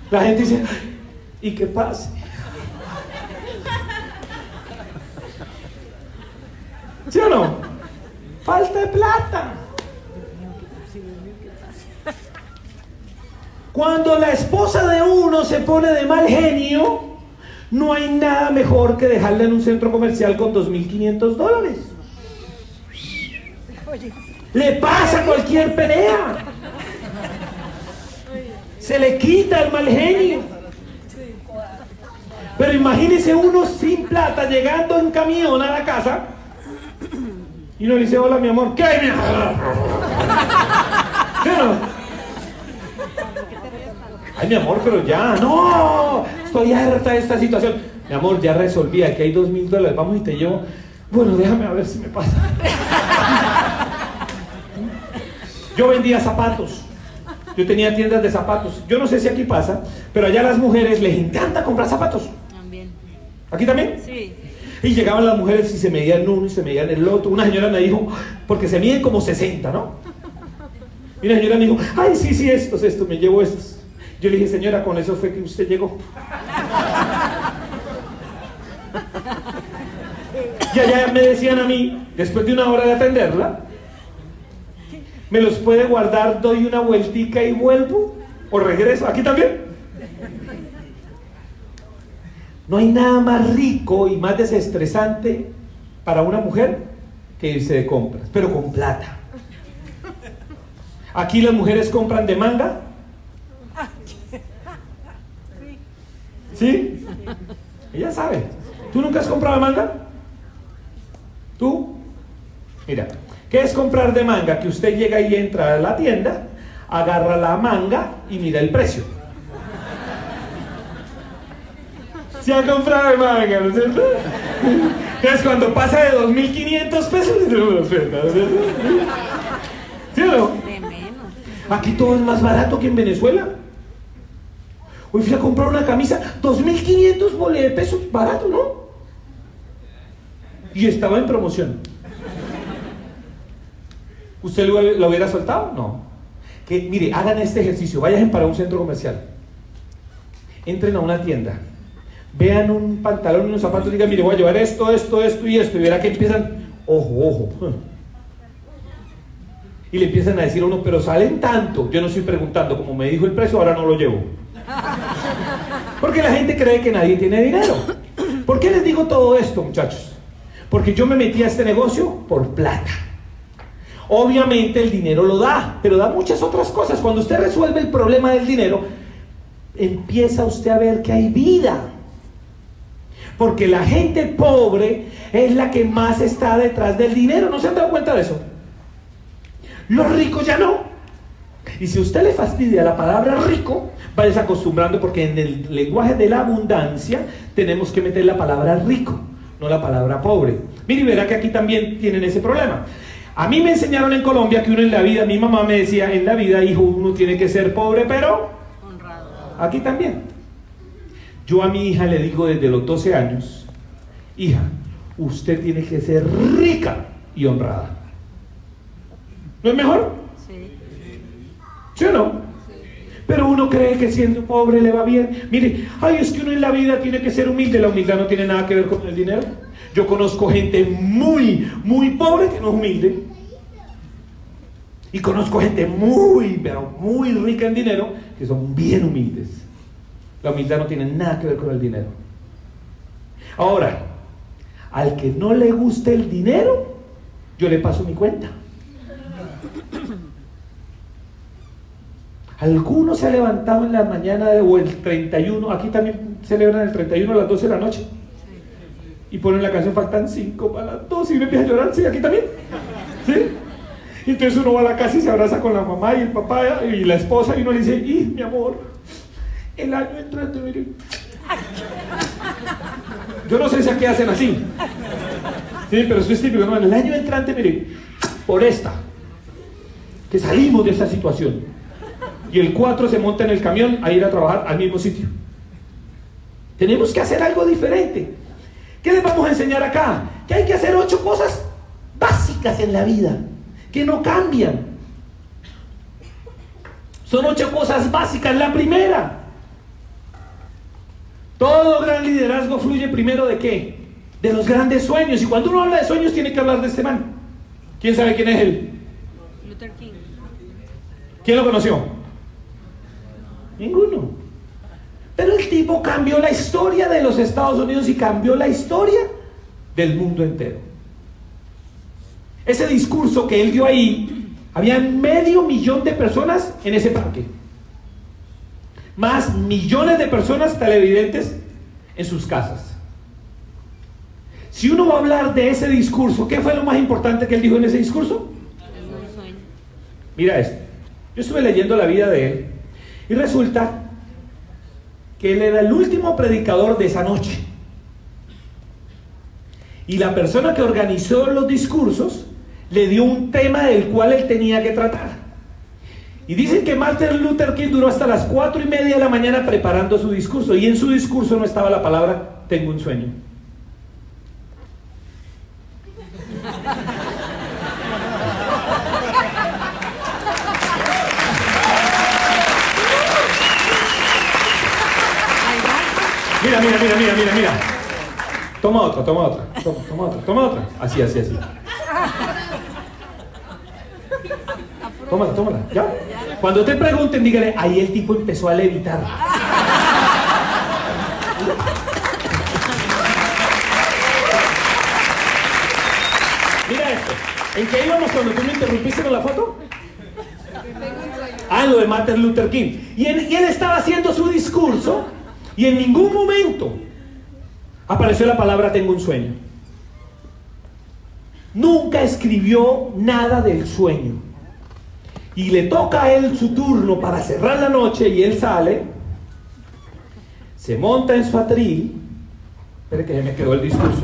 [0.10, 0.63] La gente dice,
[1.41, 2.10] ¿y qué pasa?
[7.10, 7.58] ¿Sí o no?
[8.44, 9.54] Falta de plata.
[13.72, 17.11] Cuando la esposa de uno se pone de mal genio,
[17.71, 21.77] no hay nada mejor que dejarla en un centro comercial con 2.500 dólares.
[24.53, 26.38] Le pasa cualquier pelea.
[28.79, 30.41] Se le quita el mal genio.
[32.57, 36.25] Pero imagínese uno sin plata llegando en camión a la casa
[37.79, 39.55] y no le dice, hola mi amor, ¿qué hay mi amor?
[44.38, 47.76] Ay mi amor, pero ya, no, estoy harta de esta situación.
[48.10, 50.62] Mi amor, ya resolví, aquí hay dos mil dólares, vamos y te llevo.
[51.10, 52.32] Bueno, déjame a ver si me pasa.
[55.78, 56.82] Yo vendía zapatos.
[57.56, 58.84] Yo tenía tiendas de zapatos.
[58.88, 59.84] Yo no sé si aquí pasa,
[60.14, 62.24] pero allá a las mujeres les encanta comprar zapatos.
[62.50, 62.90] También.
[63.50, 63.96] ¿Aquí también?
[64.06, 64.34] Sí.
[64.84, 67.32] Y llegaban las mujeres y se medían uno y se medían el otro.
[67.32, 68.08] Una señora me dijo,
[68.48, 69.96] porque se miden como 60, ¿no?
[71.22, 73.81] Y una señora me dijo, ay, sí, sí, estos, estos, me llevo estos.
[74.21, 75.97] Yo le dije, señora, con eso fue que usted llegó.
[80.75, 83.62] Y allá me decían a mí, después de una hora de atenderla,
[85.31, 88.15] ¿me los puede guardar, doy una vueltica y vuelvo?
[88.51, 89.07] ¿O regreso?
[89.07, 89.62] ¿Aquí también?
[92.67, 95.51] No hay nada más rico y más desestresante
[96.05, 96.77] para una mujer
[97.39, 99.17] que irse de compras, pero con plata.
[101.13, 102.81] Aquí las mujeres compran de manga.
[106.56, 107.06] ¿Sí?
[107.94, 108.44] Ella sabe.
[108.94, 109.94] ¿Tú nunca has comprado manga?
[111.58, 111.96] ¿Tú?
[112.88, 113.08] Mira,
[113.50, 114.60] ¿qué es comprar de manga?
[114.60, 116.48] Que usted llega y entra a la tienda,
[116.89, 119.04] agarra la manga y mira el precio.
[122.41, 124.04] Se ha comprado de manga, ¿no es cierto?
[125.22, 128.56] Entonces cuando pasa de 2.500 pesos, no, espera, ¿no es cierto?
[130.15, 130.48] ¿Sí o no?
[130.65, 131.32] De menos.
[131.70, 133.50] Aquí todo es más barato que en Venezuela.
[135.13, 138.82] Hoy fui a comprar una camisa, 2.500 bole de pesos, barato, ¿no?
[140.74, 141.80] Y estaba en promoción.
[144.41, 145.74] ¿Usted lo, lo hubiera soltado?
[145.76, 146.02] No.
[146.65, 149.21] Que, mire, hagan este ejercicio, vayan para un centro comercial.
[150.65, 151.60] Entren a una tienda,
[152.38, 155.45] vean un pantalón y unos zapatos y digan, mire, voy a llevar esto, esto, esto
[155.45, 155.78] y esto.
[155.78, 157.50] Y verá que empiezan, ojo, ojo.
[159.91, 161.91] Y le empiezan a decir a uno, pero salen tanto.
[161.91, 164.40] Yo no estoy preguntando, como me dijo el precio, ahora no lo llevo.
[165.99, 167.75] Porque la gente cree que nadie tiene dinero.
[168.45, 170.13] ¿Por qué les digo todo esto, muchachos?
[170.69, 172.91] Porque yo me metí a este negocio por plata.
[174.07, 176.99] Obviamente el dinero lo da, pero da muchas otras cosas.
[176.99, 178.81] Cuando usted resuelve el problema del dinero,
[179.75, 181.89] empieza usted a ver que hay vida.
[183.38, 187.49] Porque la gente pobre es la que más está detrás del dinero.
[187.49, 188.39] ¿No se han dado cuenta de eso?
[189.88, 190.91] Los ricos ya no.
[191.79, 196.30] Y si usted le fastidia la palabra rico, vaya acostumbrando porque en el lenguaje de
[196.30, 199.19] la abundancia tenemos que meter la palabra rico,
[199.60, 200.58] no la palabra pobre.
[200.88, 202.86] Mire, verá que aquí también tienen ese problema.
[203.36, 206.12] A mí me enseñaron en Colombia que uno en la vida, mi mamá me decía,
[206.13, 208.50] en la vida, hijo, uno tiene que ser pobre, pero
[208.86, 209.30] Honrado.
[209.58, 210.24] aquí también.
[211.47, 213.65] Yo a mi hija le digo desde los 12 años,
[214.38, 214.60] hija,
[215.17, 216.26] usted tiene que ser
[216.58, 217.97] rica y honrada.
[219.63, 220.12] ¿No es mejor?
[220.47, 220.71] Sí.
[221.95, 222.40] ¿Sí o no?
[223.32, 225.44] Pero uno cree que siendo pobre le va bien.
[225.50, 227.80] Mire, ay, es que uno en la vida tiene que ser humilde.
[227.80, 229.41] La humildad no tiene nada que ver con el dinero.
[229.96, 233.24] Yo conozco gente muy, muy pobre que no es humilde.
[235.13, 239.62] Y conozco gente muy, pero muy rica en dinero que son bien humildes.
[240.44, 242.08] La humildad no tiene nada que ver con el dinero.
[243.56, 244.08] Ahora,
[244.91, 246.98] al que no le guste el dinero,
[247.58, 248.52] yo le paso mi cuenta.
[252.62, 257.34] Algunos se ha levantado en la mañana o el 31, aquí también celebran el 31
[257.34, 258.06] a las 12 de la noche.
[259.32, 262.06] Y ponen la canción, faltan 5 para las 12 y uno empieza a llorar, ¿sí?
[262.06, 262.43] Aquí también.
[263.26, 263.34] ¿Sí?
[264.28, 266.86] Entonces uno va a la casa y se abraza con la mamá y el papá
[266.86, 268.78] y la esposa y uno le dice, y mi amor,
[269.76, 270.86] el año entrante, mire.
[273.50, 274.63] Yo no sé si aquí hacen así.
[275.89, 276.78] Sí, pero eso es típico, ¿no?
[276.78, 277.88] El año entrante, mire,
[278.45, 278.93] por esta,
[280.30, 281.70] que salimos de esa situación.
[282.52, 285.26] Y el 4 se monta en el camión a ir a trabajar al mismo sitio.
[286.78, 288.34] Tenemos que hacer algo diferente.
[289.02, 290.24] ¿Qué les vamos a enseñar acá?
[290.48, 291.64] Que hay que hacer ocho cosas
[292.20, 293.38] básicas en la vida,
[293.92, 294.88] que no cambian.
[297.26, 298.56] Son ocho cosas básicas.
[298.56, 299.40] La primera,
[301.58, 303.98] todo gran liderazgo fluye primero de qué?
[304.42, 305.42] De los grandes sueños.
[305.42, 307.36] Y cuando uno habla de sueños tiene que hablar de este man.
[308.02, 308.90] ¿Quién sabe quién es él?
[309.70, 310.12] Luther King.
[311.44, 312.20] ¿Quién lo conoció?
[313.77, 314.31] Ninguno.
[315.36, 319.21] Pero el tipo cambió la historia de los Estados Unidos y cambió la historia
[319.95, 320.77] del mundo entero.
[322.65, 327.45] Ese discurso que él dio ahí, había medio millón de personas en ese parque.
[329.15, 331.55] Más millones de personas televidentes
[332.15, 332.95] en sus casas.
[334.69, 337.62] Si uno va a hablar de ese discurso, ¿qué fue lo más importante que él
[337.62, 338.51] dijo en ese discurso?
[340.38, 340.77] Mira esto.
[341.36, 342.70] Yo estuve leyendo la vida de él
[343.32, 343.91] y resulta
[345.39, 347.60] que él era el último predicador de esa noche.
[350.06, 352.46] Y la persona que organizó los discursos
[352.89, 355.30] le dio un tema del cual él tenía que tratar.
[356.46, 359.65] Y dicen que Martin Luther King duró hasta las cuatro y media de la mañana
[359.65, 360.76] preparando su discurso.
[360.76, 363.28] Y en su discurso no estaba la palabra tengo un sueño.
[376.82, 377.72] Mira, mira, mira, mira, mira.
[378.82, 380.88] Toma otra, toma otra, toma, toma otra, toma otra.
[381.00, 381.60] Así, así, así.
[385.30, 386.08] Tómala, tómala, ¿ya?
[386.60, 389.20] Cuando te pregunten, dígale, ahí el tipo empezó a levitar.
[396.89, 397.32] Mira esto.
[397.76, 399.78] ¿En qué íbamos cuando tú me interrumpiste con la foto?
[401.70, 402.98] Ah, lo de Martin Luther King.
[403.15, 405.28] Y él, y él estaba haciendo su discurso
[405.75, 406.93] y en ningún momento
[408.07, 409.53] apareció la palabra tengo un sueño.
[411.73, 414.34] Nunca escribió nada del sueño.
[415.55, 419.03] Y le toca a él su turno para cerrar la noche y él sale,
[420.75, 422.13] se monta en su atril.
[423.03, 424.23] Espere que se me quedó el discurso.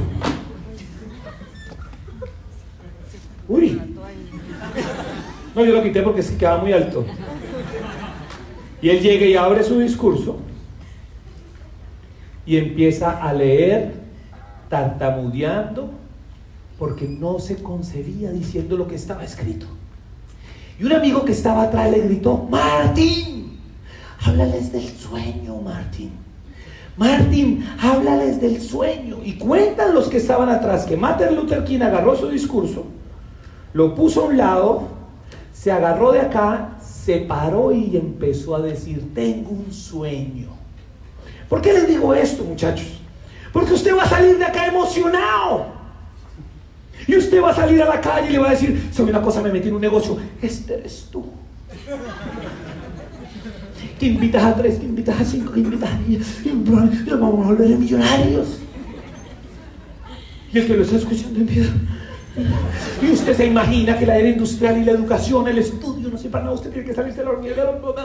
[3.47, 3.81] Uy,
[5.55, 7.05] No, yo lo quité porque se quedaba muy alto.
[8.81, 10.37] Y él llega y abre su discurso
[12.47, 13.91] y empieza a leer
[14.69, 15.91] tartamudeando
[16.79, 19.65] porque no se concebía diciendo lo que estaba escrito.
[20.79, 23.59] Y un amigo que estaba atrás le gritó, Martín,
[24.25, 26.11] háblales del sueño, Martín.
[26.95, 29.17] Martín, háblales del sueño.
[29.23, 32.85] Y cuentan los que estaban atrás que Martin Luther King agarró su discurso,
[33.73, 34.87] lo puso a un lado,
[35.51, 40.56] se agarró de acá, se paró y empezó a decir, tengo un sueño.
[41.49, 42.99] ¿Por qué les digo esto, muchachos?
[43.53, 45.77] Porque usted va a salir de acá emocionado.
[47.07, 49.21] Y usted va a salir a la calle y le va a decir, soy una
[49.21, 50.17] cosa, me metí en un negocio.
[50.41, 51.25] Este eres tú.
[53.97, 56.45] Que invitas a tres, que invitas a cinco, que invitas a diez.
[56.45, 58.59] Y vamos a volver millonarios.
[60.51, 61.71] Y el que lo está escuchando empieza.
[63.01, 66.29] Y usted se imagina que la era industrial y la educación, el estudio, no sé
[66.29, 67.95] para nada, usted tiene que salirse de la hormiguero.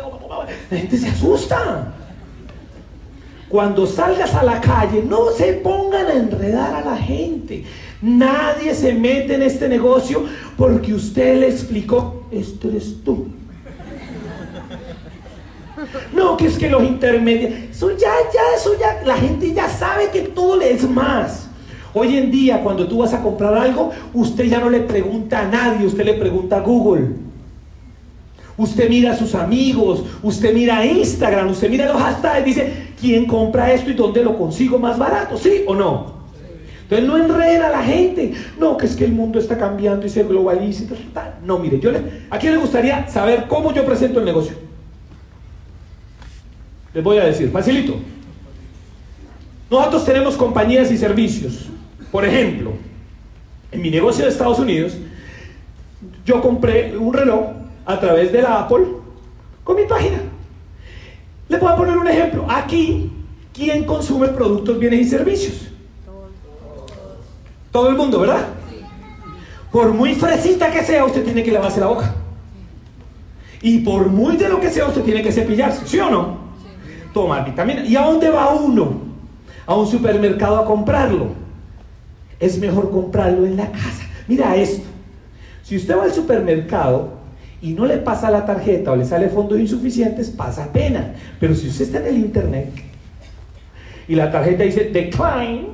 [0.70, 1.94] La gente se asusta.
[3.52, 7.64] Cuando salgas a la calle, no se pongan a enredar a la gente.
[8.00, 10.24] Nadie se mete en este negocio
[10.56, 13.26] porque usted le explicó, este eres tú.
[16.14, 20.08] No, que es que los intermedios, eso ya, ya, eso ya, la gente ya sabe
[20.10, 21.50] que todo le es más.
[21.92, 25.46] Hoy en día, cuando tú vas a comprar algo, usted ya no le pregunta a
[25.46, 27.16] nadie, usted le pregunta a Google.
[28.56, 32.91] Usted mira a sus amigos, usted mira a Instagram, usted mira los hashtags y dice,
[33.02, 35.36] ¿quién compra esto y dónde lo consigo más barato?
[35.36, 36.22] ¿Sí o no?
[36.84, 38.32] Entonces no enreda a la gente.
[38.58, 40.84] No, que es que el mundo está cambiando y se globaliza.
[41.44, 44.54] No, mire, yo le, ¿a quién le gustaría saber cómo yo presento el negocio?
[46.94, 47.96] Les voy a decir, facilito.
[49.70, 51.66] Nosotros tenemos compañías y servicios.
[52.12, 52.72] Por ejemplo,
[53.72, 54.96] en mi negocio de Estados Unidos,
[56.24, 57.46] yo compré un reloj
[57.84, 58.84] a través de la Apple
[59.64, 60.18] con mi página.
[61.48, 62.46] Les voy a poner un ejemplo.
[62.48, 63.10] Aquí,
[63.52, 65.68] ¿quién consume productos, bienes y servicios?
[67.70, 68.46] Todo el mundo, ¿verdad?
[69.70, 72.14] Por muy fresita que sea, usted tiene que lavarse la boca.
[73.62, 76.36] Y por muy de lo que sea, usted tiene que cepillarse, ¿sí o no?
[77.14, 77.84] Tomar vitamina.
[77.84, 79.00] ¿Y a dónde va uno?
[79.66, 81.28] A un supermercado a comprarlo.
[82.38, 84.04] Es mejor comprarlo en la casa.
[84.28, 84.84] Mira esto.
[85.62, 87.21] Si usted va al supermercado
[87.62, 91.14] y no le pasa la tarjeta o le sale fondos insuficientes, pasa pena.
[91.38, 92.70] Pero si usted está en el internet
[94.08, 95.68] y la tarjeta dice decline,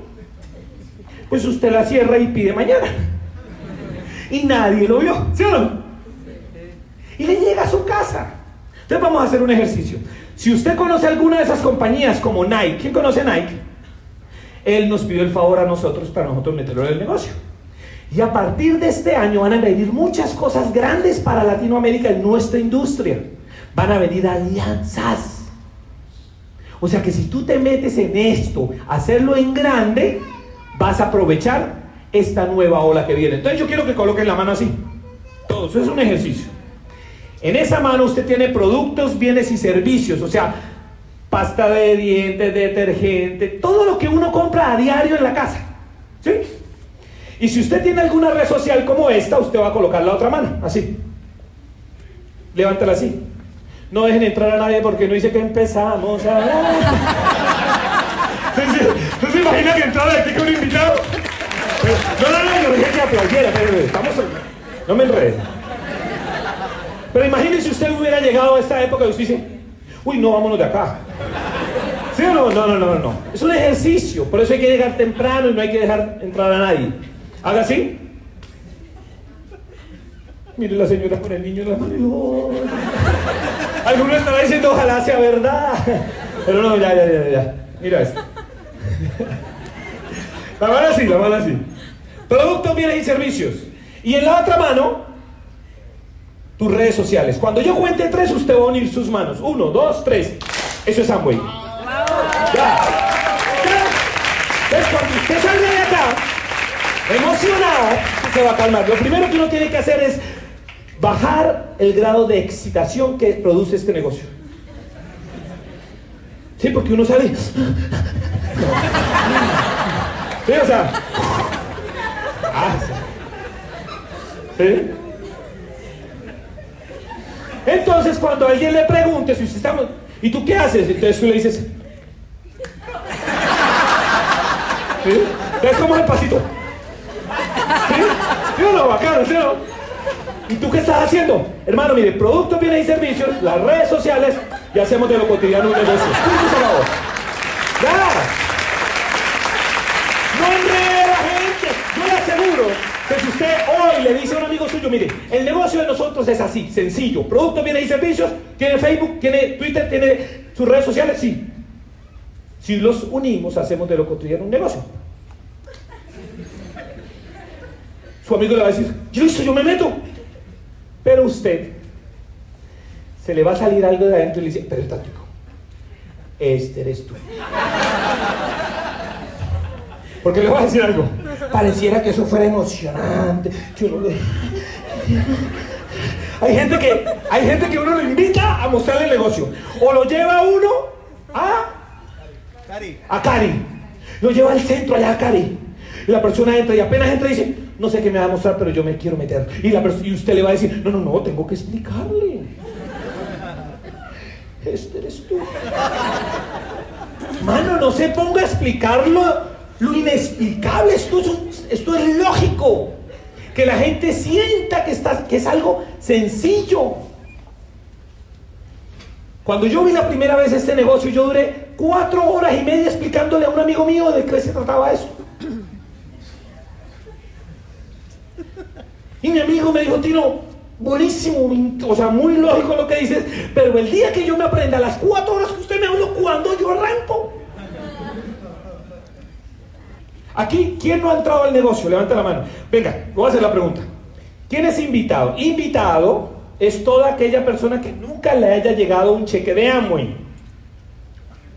[1.31, 2.87] pues usted la cierra y pide mañana.
[4.31, 5.89] Y nadie lo vio, ¿sí o no?
[7.19, 8.35] Y le llega a su casa.
[8.83, 9.99] Entonces vamos a hacer un ejercicio.
[10.37, 13.57] Si usted conoce alguna de esas compañías como Nike, ¿quién conoce Nike?
[14.63, 17.33] Él nos pidió el favor a nosotros para nosotros meterlo en el negocio.
[18.11, 22.23] Y a partir de este año van a venir muchas cosas grandes para Latinoamérica en
[22.23, 23.23] nuestra industria.
[23.75, 25.43] Van a venir alianzas.
[26.81, 30.21] O sea que si tú te metes en esto, hacerlo en grande,
[30.79, 31.75] vas a aprovechar
[32.13, 33.37] esta nueva ola que viene.
[33.37, 34.71] Entonces yo quiero que coloquen la mano así.
[35.47, 36.47] Todo eso es un ejercicio.
[37.43, 40.23] En esa mano usted tiene productos, bienes y servicios.
[40.23, 40.55] O sea,
[41.29, 45.61] pasta de dientes, detergente, todo lo que uno compra a diario en la casa.
[46.21, 46.31] ¿Sí?
[47.41, 50.29] Y si usted tiene alguna red social como esta, usted va a colocar la otra
[50.29, 50.99] mano, así.
[52.55, 53.23] Levántala así.
[53.91, 56.41] No dejen entrar a nadie porque no dice que empezamos a...
[59.23, 60.95] ¿No se imagina que entrara aquí con un invitado?
[62.21, 64.11] No, no, no, yo dije que aplaudiera, pero estamos...
[64.89, 65.35] No me enredes.
[67.13, 69.43] Pero imagínese usted hubiera llegado a esta época y usted dice,
[70.05, 70.99] uy, no, vámonos de acá.
[72.17, 72.51] ¿Sí o no?
[72.51, 73.15] No, no, no, no.
[73.33, 76.53] Es un ejercicio, por eso hay que llegar temprano y no hay que dejar entrar
[76.53, 76.93] a nadie.
[77.43, 77.99] Haga así.
[80.57, 82.51] Mire la señora con el niño en la mano.
[83.85, 85.73] Alguno estará diciendo, ojalá sea verdad.
[86.45, 87.55] Pero no, ya, ya, ya, ya.
[87.81, 88.21] Mira esto.
[90.61, 91.57] La mano así, la mano así.
[92.29, 93.55] Productos, bienes y servicios.
[94.03, 95.05] Y en la otra mano,
[96.59, 97.39] tus redes sociales.
[97.41, 99.39] Cuando yo cuente tres, usted va a unir sus manos.
[99.41, 100.33] Uno, dos, tres.
[100.85, 101.41] Eso es Amway.
[102.53, 102.79] Ya.
[104.65, 106.17] Entonces, cuando usted salga de acá,
[107.39, 108.89] se va a calmar.
[108.89, 110.19] Lo primero que uno tiene que hacer es
[111.01, 114.25] bajar el grado de excitación que produce este negocio.
[116.59, 117.33] Sí, porque uno sabe.
[120.47, 120.91] Sí, o sea.
[122.43, 122.75] Ah.
[127.67, 129.77] Entonces, cuando alguien le pregunte si usted está.
[130.21, 130.89] ¿Y tú qué haces?
[130.89, 131.67] Entonces tú le dices.
[135.05, 135.23] ¿Sí?
[135.63, 136.58] ¿Ves cómo es el pasito?
[137.89, 138.03] ¿Sí?
[138.57, 138.89] ¿Sí o no?
[138.89, 139.35] Bacano, ¿sí?
[140.49, 141.47] ¿Y tú qué estás haciendo?
[141.67, 144.35] Hermano, mire, productos, bienes y servicios, las redes sociales
[144.75, 145.95] y hacemos de lo cotidiano un negocio.
[145.95, 146.81] Punto, acabó.
[147.83, 148.09] ¡Ya!
[150.41, 151.69] No enrede a la gente.
[151.97, 152.65] Yo le aseguro
[153.09, 156.27] que si usted hoy le dice a un amigo suyo, mire, el negocio de nosotros
[156.29, 157.23] es así, sencillo.
[157.25, 161.47] Productos, bienes y servicios, tiene Facebook, tiene Twitter, tiene sus redes sociales, sí.
[162.61, 164.83] Si los unimos, hacemos de lo cotidiano un negocio.
[168.29, 169.91] Su amigo le va a decir, yo listo, yo me meto.
[171.03, 171.71] Pero usted
[173.25, 175.23] se le va a salir algo de adentro y le dice, pero táctico,
[176.39, 177.15] este eres tú.
[180.23, 181.09] Porque le voy a decir algo.
[181.51, 183.51] Pareciera que eso fuera emocionante.
[186.43, 189.49] Hay gente que, hay gente que uno lo invita a mostrarle el negocio.
[189.81, 190.69] O lo lleva uno
[191.33, 191.65] a
[193.09, 193.63] a Cari.
[194.21, 195.68] Lo lleva al centro allá a Cari.
[196.09, 198.29] Y la persona entra y apenas entra y dice, no sé qué me va a
[198.29, 199.47] mostrar, pero yo me quiero meter.
[199.63, 202.41] Y, la y usted le va a decir, no, no, no, tengo que explicarle.
[204.65, 205.39] Este eres tú.
[207.45, 209.23] Mano, no se ponga a explicarlo
[209.81, 210.95] lo inexplicable.
[210.95, 212.89] Esto es, esto es lógico.
[213.55, 216.95] Que la gente sienta que, está, que es algo sencillo.
[219.45, 223.45] Cuando yo vi la primera vez este negocio, yo duré cuatro horas y media explicándole
[223.45, 225.28] a un amigo mío de qué se trataba eso.
[229.23, 230.41] Y mi amigo me dijo, Tino,
[230.79, 231.51] buenísimo,
[231.89, 234.99] o sea, muy lógico lo que dices, pero el día que yo me aprenda las
[234.99, 237.33] cuatro horas que usted me habló, ¿cuándo yo arranco?
[240.35, 241.91] Aquí, ¿quién no ha entrado al negocio?
[241.91, 242.45] Levanta la mano.
[242.71, 243.81] Venga, voy a hacer la pregunta.
[244.49, 245.35] ¿Quién es invitado?
[245.37, 250.17] Invitado es toda aquella persona que nunca le haya llegado un cheque de Amway.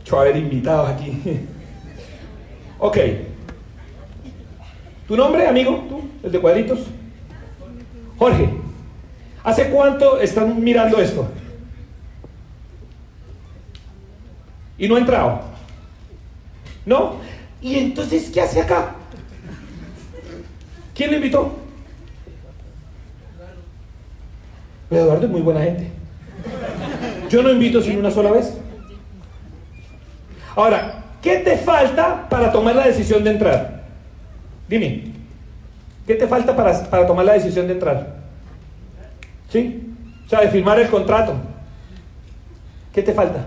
[0.04, 1.12] Yo a ver invitados aquí.
[2.80, 2.98] ok.
[5.08, 5.84] ¿Tu nombre, amigo?
[5.88, 6.02] ¿Tú?
[6.24, 6.80] ¿El de cuadritos?
[8.22, 8.50] Jorge.
[9.44, 11.28] ¿Hace cuánto están mirando esto?
[14.78, 15.42] ¿Y no ha entrado?
[16.86, 17.16] ¿No?
[17.64, 18.94] ¿Y entonces qué hace acá?
[20.94, 21.58] ¿Quién lo invitó?
[24.92, 25.90] Eduardo es muy buena gente.
[27.28, 28.56] Yo no invito sino una sola vez.
[30.56, 33.84] Ahora, ¿qué te falta para tomar la decisión de entrar?
[34.70, 35.11] Dime,
[36.06, 38.16] ¿qué te falta para, para tomar la decisión de entrar?
[39.50, 39.94] ¿Sí?
[40.26, 41.34] O sea, de firmar el contrato.
[42.94, 43.46] ¿Qué te falta?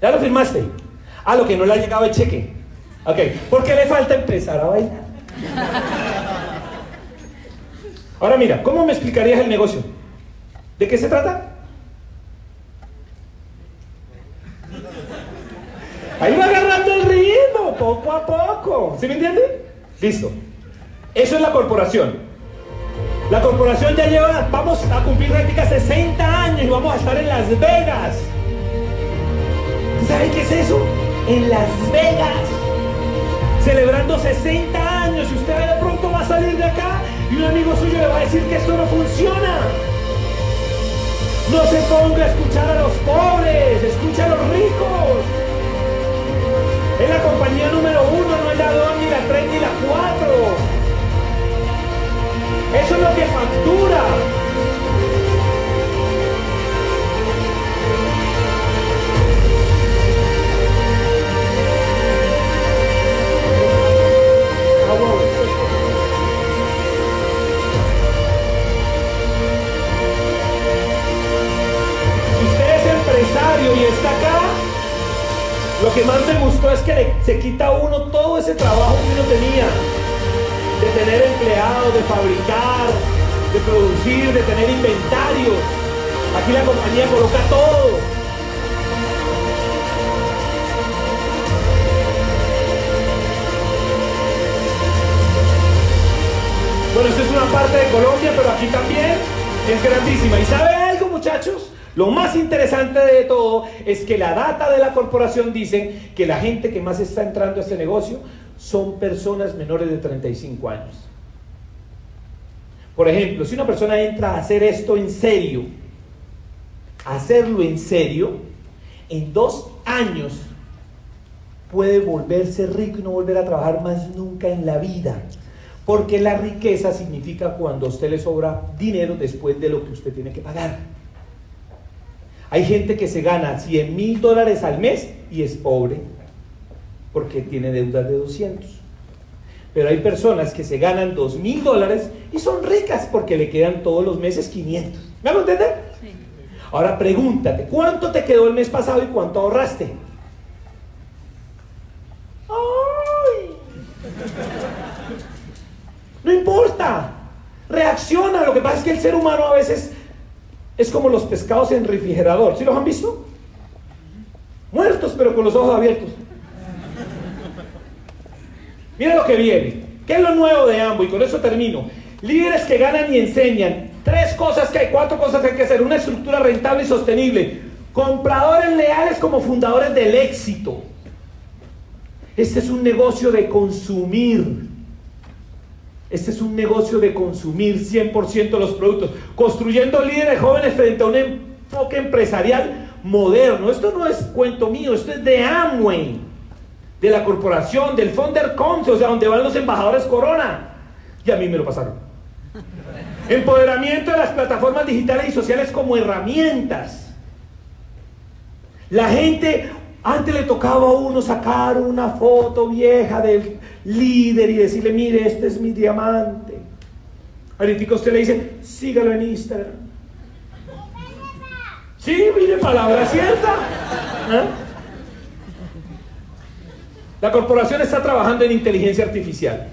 [0.00, 0.64] ¿Ya lo firmaste?
[1.24, 2.52] Ah, lo que no le ha llegado el cheque.
[3.04, 3.18] Ok,
[3.50, 5.02] ¿por qué le falta empezar a bailar?
[8.20, 9.82] Ahora mira, ¿cómo me explicarías el negocio?
[10.78, 11.48] ¿De qué se trata?
[16.20, 18.96] Ahí va agarrando el ritmo, poco a poco.
[19.00, 19.66] ¿Sí me entiende?
[20.00, 20.30] Listo.
[21.14, 22.14] Eso es la corporación.
[23.30, 27.28] La corporación ya lleva, vamos a cumplir práctica 60 años y vamos a estar en
[27.28, 28.16] Las Vegas.
[30.08, 30.80] ¿Saben qué es eso?
[31.28, 32.48] En Las Vegas.
[33.62, 37.76] Celebrando 60 años y usted de pronto va a salir de acá y un amigo
[37.76, 39.58] suyo le va a decir que esto no funciona.
[41.50, 45.20] No se ponga a escuchar a los pobres, escucha a los ricos.
[47.02, 48.31] Es la compañía número uno,
[52.74, 54.02] Eso es lo que factura.
[73.74, 74.40] Y está acá,
[75.82, 78.96] lo que más me gustó es que le- se quita a uno todo ese trabajo
[78.96, 79.66] que uno tenía.
[81.04, 82.86] Tener empleados, de fabricar,
[83.52, 85.58] de producir, de tener inventarios.
[86.40, 87.98] Aquí la compañía coloca todo.
[96.94, 99.16] Bueno, esta es una parte de Colombia, pero aquí también
[99.68, 100.38] es grandísima.
[100.38, 101.72] ¿Y sabe algo, muchachos?
[101.96, 106.36] Lo más interesante de todo es que la data de la corporación dice que la
[106.36, 108.20] gente que más está entrando a este negocio
[108.62, 110.94] son personas menores de 35 años.
[112.94, 115.64] Por ejemplo, si una persona entra a hacer esto en serio,
[117.04, 118.36] hacerlo en serio,
[119.08, 120.42] en dos años
[121.72, 125.20] puede volverse rico y no volver a trabajar más nunca en la vida.
[125.84, 130.12] Porque la riqueza significa cuando a usted le sobra dinero después de lo que usted
[130.12, 130.78] tiene que pagar.
[132.48, 136.21] Hay gente que se gana 100 mil dólares al mes y es pobre
[137.12, 138.82] porque tiene deudas de 200.
[139.74, 143.82] Pero hay personas que se ganan dos mil dólares y son ricas porque le quedan
[143.82, 145.00] todos los meses 500.
[145.22, 145.82] ¿Me hago entender?
[146.00, 146.12] Sí.
[146.70, 149.92] Ahora pregúntate, ¿cuánto te quedó el mes pasado y cuánto ahorraste?
[152.48, 153.56] ¡Ay!
[156.24, 157.12] No importa.
[157.68, 158.44] Reacciona.
[158.44, 159.92] Lo que pasa es que el ser humano a veces
[160.76, 162.56] es como los pescados en refrigerador.
[162.56, 163.24] ¿Sí los han visto?
[164.70, 166.10] Muertos pero con los ojos abiertos.
[168.98, 169.82] Mira lo que viene.
[170.06, 171.04] ¿Qué es lo nuevo de Ambo?
[171.04, 171.88] Y con eso termino.
[172.20, 173.90] Líderes que ganan y enseñan.
[174.04, 175.82] Tres cosas que hay, cuatro cosas que hay que hacer.
[175.82, 177.60] Una estructura rentable y sostenible.
[177.92, 180.82] Compradores leales como fundadores del éxito.
[182.36, 184.68] Este es un negocio de consumir.
[186.08, 189.10] Este es un negocio de consumir 100% los productos.
[189.34, 193.70] Construyendo líderes jóvenes frente a un enfoque empresarial moderno.
[193.70, 196.18] Esto no es cuento mío, esto es de Amway,
[197.02, 200.68] de la corporación, del Founder Council, o sea, donde van los embajadores Corona.
[201.26, 201.94] Y a mí me lo pasaron.
[203.28, 207.10] Empoderamiento de las plataformas digitales y sociales como herramientas.
[208.88, 209.70] La gente,
[210.04, 215.48] antes le tocaba a uno sacar una foto vieja del líder y decirle, mire, este
[215.48, 216.56] es mi diamante.
[217.58, 219.72] Ahorita usted le dice, sígalo en Instagram.
[221.98, 223.54] Sí, mire, palabra cierta.
[224.30, 224.61] ¿Ah?
[227.22, 229.68] La corporación está trabajando en inteligencia artificial.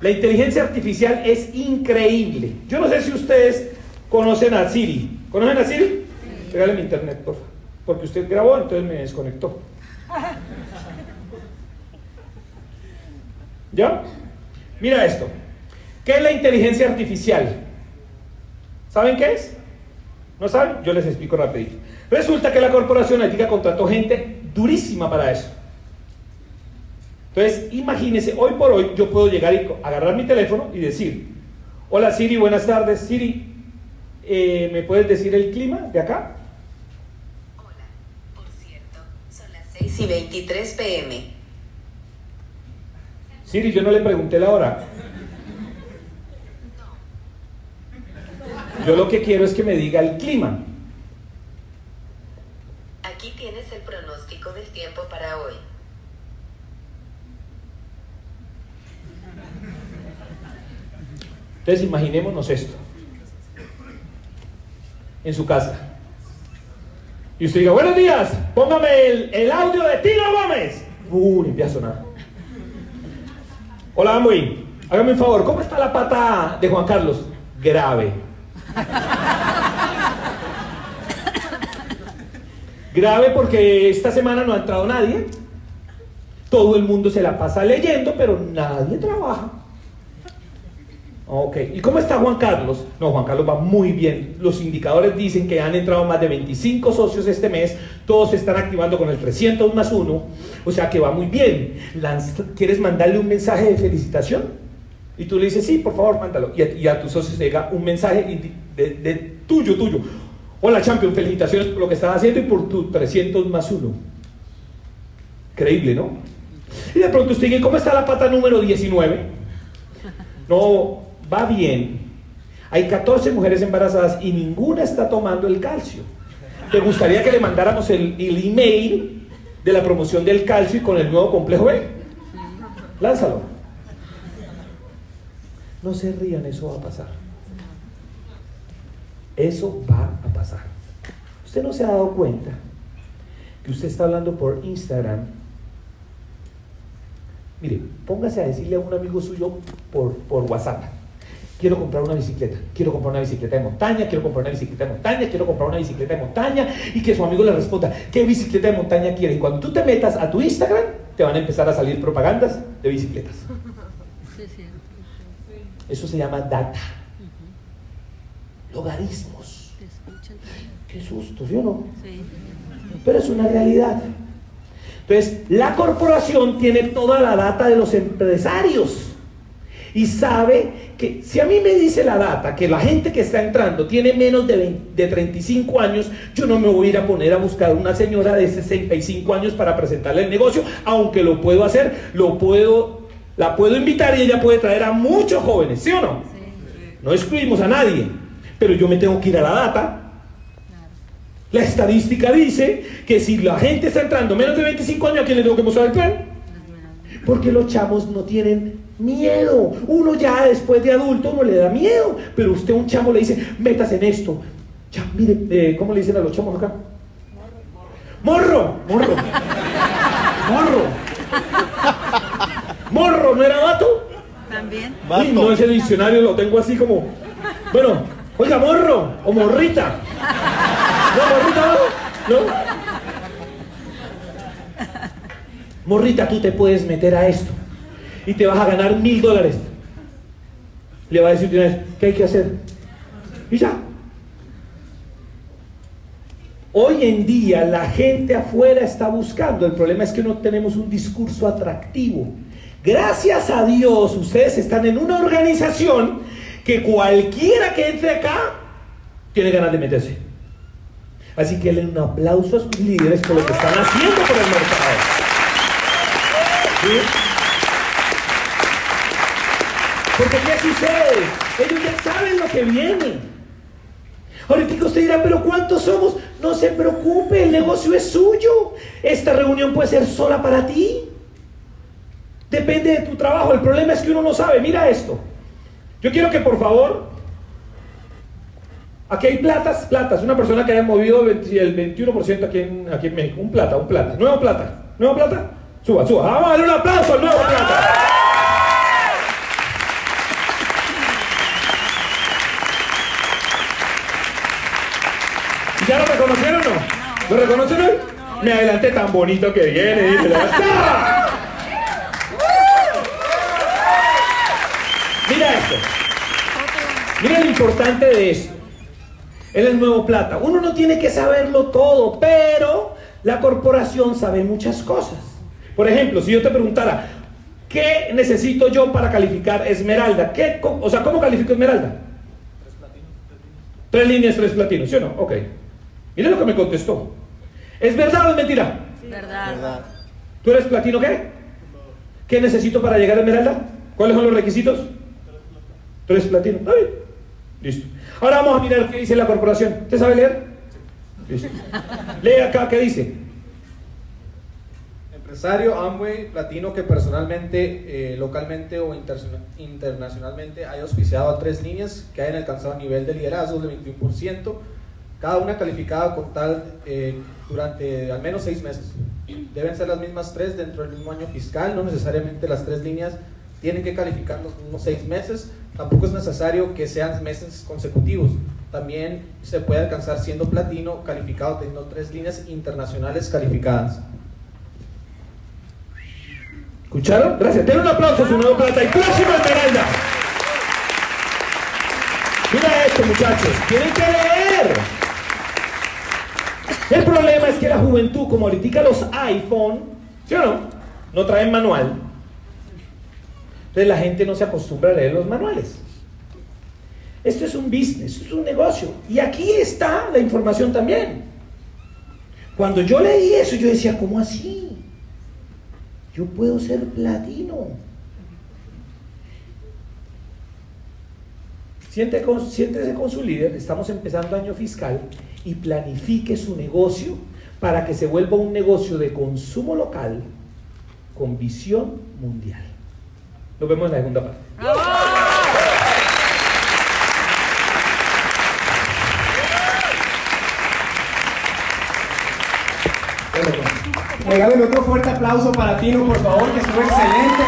[0.00, 2.54] La inteligencia artificial es increíble.
[2.66, 3.72] Yo no sé si ustedes
[4.08, 5.20] conocen a Siri.
[5.30, 6.06] ¿Conocen a Siri?
[6.50, 7.48] Regáleme internet, por favor.
[7.84, 9.60] Porque usted grabó, entonces me desconectó.
[13.72, 14.02] ¿Ya?
[14.80, 15.28] Mira esto.
[16.02, 17.56] ¿Qué es la inteligencia artificial?
[18.88, 19.54] ¿Saben qué es?
[20.40, 20.82] ¿No saben?
[20.82, 21.76] Yo les explico rapidito.
[22.10, 25.53] Resulta que la corporación ética contrató gente durísima para eso.
[27.34, 31.34] Entonces, imagínense, hoy por hoy yo puedo llegar y agarrar mi teléfono y decir,
[31.90, 33.00] hola Siri, buenas tardes.
[33.00, 33.52] Siri,
[34.22, 36.36] eh, ¿me puedes decir el clima de acá?
[37.58, 37.86] Hola,
[38.36, 39.00] por cierto,
[39.32, 41.24] son las 6 y 23 pm.
[43.44, 44.84] Siri, yo no le pregunté la hora.
[48.86, 50.60] Yo lo que quiero es que me diga el clima.
[53.02, 55.54] Aquí tienes el pronóstico del tiempo para hoy.
[61.64, 62.76] Entonces imaginémonos esto.
[65.24, 65.78] En su casa.
[67.38, 70.84] Y usted diga, buenos días, póngame el, el audio de Tino Gómez.
[71.10, 72.02] Uh, empieza a sonar.
[73.94, 74.62] Hola, Amway.
[74.90, 77.24] Hágame un favor, ¿cómo está la pata de Juan Carlos?
[77.62, 78.12] Grave.
[82.94, 85.28] Grave porque esta semana no ha entrado nadie.
[86.50, 89.63] Todo el mundo se la pasa leyendo, pero nadie trabaja.
[91.26, 92.84] Ok, ¿y cómo está Juan Carlos?
[93.00, 94.36] No, Juan Carlos va muy bien.
[94.40, 97.76] Los indicadores dicen que han entrado más de 25 socios este mes.
[98.06, 100.22] Todos se están activando con el 300 más 1.
[100.66, 101.78] O sea que va muy bien.
[102.54, 104.42] ¿Quieres mandarle un mensaje de felicitación?
[105.16, 106.52] Y tú le dices, sí, por favor, mándalo.
[106.54, 110.00] Y a, y a tus socios llega un mensaje de tuyo, tuyo.
[110.60, 113.92] Hola, champion, felicitaciones por lo que estás haciendo y por tu 300 más 1.
[115.54, 116.10] Creíble, ¿no?
[116.94, 119.20] Y de pronto usted dice, ¿cómo está la pata número 19?
[120.48, 121.03] No,
[121.34, 122.00] va bien.
[122.70, 126.02] Hay 14 mujeres embarazadas y ninguna está tomando el calcio.
[126.70, 129.28] ¿Te gustaría que le mandáramos el, email
[129.64, 131.86] de la promoción del calcio y con el nuevo complejo B?
[133.00, 133.42] Lánzalo.
[135.82, 137.08] No se rían, eso va a pasar.
[139.36, 140.62] Eso va a pasar.
[141.44, 142.50] Usted no se ha dado cuenta
[143.64, 145.26] que usted está hablando por Instagram.
[147.60, 149.58] Mire, póngase a decirle a un amigo suyo
[149.92, 150.84] por, por WhatsApp.
[151.64, 154.90] Quiero comprar una bicicleta, quiero comprar una bicicleta de montaña, quiero comprar una bicicleta de
[154.90, 158.70] montaña, quiero comprar una bicicleta de montaña y que su amigo le responda, ¿qué bicicleta
[158.70, 159.36] de montaña quiere?
[159.36, 160.84] Y cuando tú te metas a tu Instagram,
[161.16, 163.34] te van a empezar a salir propagandas de bicicletas.
[165.88, 166.78] Eso se llama data.
[168.74, 169.72] Logaritmos.
[169.80, 170.36] Escuchan.
[170.86, 171.84] Qué susto, ¿sí o no?
[172.02, 172.20] Sí.
[173.06, 174.02] Pero es una realidad.
[175.08, 179.13] Entonces, la corporación tiene toda la data de los empresarios
[179.94, 183.42] y sabe que si a mí me dice la data que la gente que está
[183.42, 187.06] entrando tiene menos de, 20 de 35 años, yo no me voy a ir a
[187.06, 191.64] poner a buscar una señora de 65 años para presentarle el negocio, aunque lo puedo
[191.64, 196.00] hacer, lo puedo, la puedo invitar y ella puede traer a muchos jóvenes, ¿sí o
[196.00, 196.22] no?
[197.02, 198.06] No excluimos a nadie,
[198.58, 200.00] pero yo me tengo que ir a la data
[201.54, 205.36] la estadística dice que si la gente está entrando menos de 25 años, ¿a quién
[205.36, 206.24] le tengo que mostrar el plan?
[207.24, 209.72] Porque los chamos no tienen Miedo.
[209.88, 212.16] Uno ya después de adulto uno le da miedo.
[212.36, 214.40] Pero usted a un chamo le dice, metas en esto.
[214.92, 216.72] Ya, mire, eh, ¿cómo le dicen a los chamos acá?
[218.22, 219.16] Morro, morro.
[220.50, 220.82] Morro.
[222.90, 224.08] Morro, ¿no era vato?
[224.48, 224.94] También.
[225.10, 227.08] Uy, no, ese diccionario lo tengo así como.
[227.72, 228.04] Bueno,
[228.38, 229.96] oiga, morro o morrita.
[231.16, 231.74] ¿No, morrita
[232.28, 232.34] no?
[232.34, 232.64] ¿No?
[235.86, 237.50] Morrita, tú te puedes meter a esto
[238.26, 239.56] y te vas a ganar mil dólares.
[241.10, 242.52] Le va a decir de una vez, ¿qué hay que hacer?
[243.50, 243.72] Y ya.
[246.72, 250.90] Hoy en día la gente afuera está buscando, el problema es que no tenemos un
[250.90, 252.26] discurso atractivo.
[252.82, 256.20] Gracias a Dios ustedes están en una organización
[256.64, 258.54] que cualquiera que entre acá
[259.32, 260.18] tiene ganas de meterse.
[261.36, 264.46] Así que denle un aplauso a sus líderes por lo que están haciendo por el
[264.46, 264.98] mercado.
[266.82, 267.33] ¿Sí?
[270.16, 271.24] Porque ¿qué sucede?
[271.58, 273.34] Ellos ya saben lo que viene.
[274.48, 276.16] Ahorita usted dirá, pero ¿cuántos somos?
[276.40, 278.74] No se preocupe, el negocio es suyo.
[279.02, 281.08] Esta reunión puede ser sola para ti.
[282.50, 283.52] Depende de tu trabajo.
[283.52, 284.60] El problema es que uno no sabe.
[284.60, 285.18] Mira esto.
[286.00, 287.06] Yo quiero que por favor,
[289.08, 290.22] aquí hay platas, platas.
[290.22, 293.40] Una persona que haya movido el 20 el 21% aquí en, aquí en México.
[293.40, 294.14] Un plata, un plata.
[294.16, 294.82] Nuevo plata.
[294.98, 295.50] Nuevo plata.
[295.82, 296.24] Suba, suba.
[296.26, 298.04] Vamos a darle un aplauso al nuevo plata.
[305.86, 307.13] ¿Ya lo reconocieron o no?
[307.30, 307.90] ¿Lo reconocen hoy?
[308.42, 310.02] Me adelanté tan bonito que viene.
[310.02, 311.28] dice la- ¡Ah!
[315.30, 315.74] Mira esto.
[317.22, 318.52] Mira lo importante de esto.
[319.54, 320.36] Él es nuevo plata.
[320.38, 325.18] Uno no tiene que saberlo todo, pero la corporación sabe muchas cosas.
[325.76, 327.06] Por ejemplo, si yo te preguntara,
[327.68, 330.32] ¿qué necesito yo para calificar Esmeralda?
[330.32, 331.96] ¿Qué, o sea, ¿cómo califico Esmeralda?
[333.90, 335.14] Tres líneas, tres platinos, ¿sí o no?
[335.18, 335.32] Ok.
[336.16, 337.10] Mira lo que me contestó.
[337.80, 338.80] ¿Es verdad o es mentira?
[339.08, 339.80] Verdad.
[340.42, 341.28] ¿Tú eres platino qué?
[342.28, 343.64] ¿Qué necesito para llegar a Esmeralda?
[343.96, 344.80] ¿Cuáles son los requisitos?
[346.06, 346.60] Tres platinos.
[346.60, 346.88] Está bien.
[347.62, 347.86] Listo.
[348.20, 349.74] Ahora vamos a mirar qué dice la corporación.
[349.82, 350.44] ¿Usted sabe leer?
[351.28, 351.48] Listo.
[352.22, 353.14] Lee acá qué dice.
[355.14, 362.08] Empresario Amway Platino que personalmente, eh, localmente o interna- internacionalmente haya auspiciado a tres líneas
[362.14, 364.60] que hayan alcanzado nivel de liderazgo del 21%,
[365.24, 367.18] cada una calificada con tal eh,
[367.48, 368.92] durante al menos seis meses.
[369.54, 373.14] Deben ser las mismas tres dentro del mismo año fiscal, no necesariamente las tres líneas
[373.62, 378.32] tienen que calificar los mismos seis meses, tampoco es necesario que sean meses consecutivos.
[378.70, 384.00] También se puede alcanzar siendo platino calificado teniendo tres líneas internacionales calificadas.
[386.84, 387.38] ¿Escucharon?
[387.38, 387.64] Gracias.
[387.64, 389.86] Denle un aplauso su nuevo plata y próximo Esmeralda.
[392.52, 393.52] Mira esto, muchachos.
[393.68, 395.03] Tienen que leer.
[396.90, 399.80] El problema es que la juventud, como ahorita los iPhone,
[400.28, 400.60] ¿sí o no?
[401.12, 401.94] No traen manual.
[403.68, 405.76] Entonces la gente no se acostumbra a leer los manuales.
[407.24, 408.88] Esto es un business, es un negocio.
[409.08, 411.24] Y aquí está la información también.
[412.56, 414.76] Cuando yo leí eso, yo decía, ¿cómo así?
[416.14, 417.68] Yo puedo ser platino.
[421.90, 425.00] Siente con- siéntese con su líder, estamos empezando año fiscal
[425.44, 427.16] y planifique su negocio
[427.60, 430.22] para que se vuelva un negocio de consumo local
[431.16, 432.62] con visión mundial.
[433.60, 434.38] Nos vemos en la segunda parte.
[444.26, 447.44] Regálenme otro fuerte aplauso para Tino, por favor, que estuvo excelente.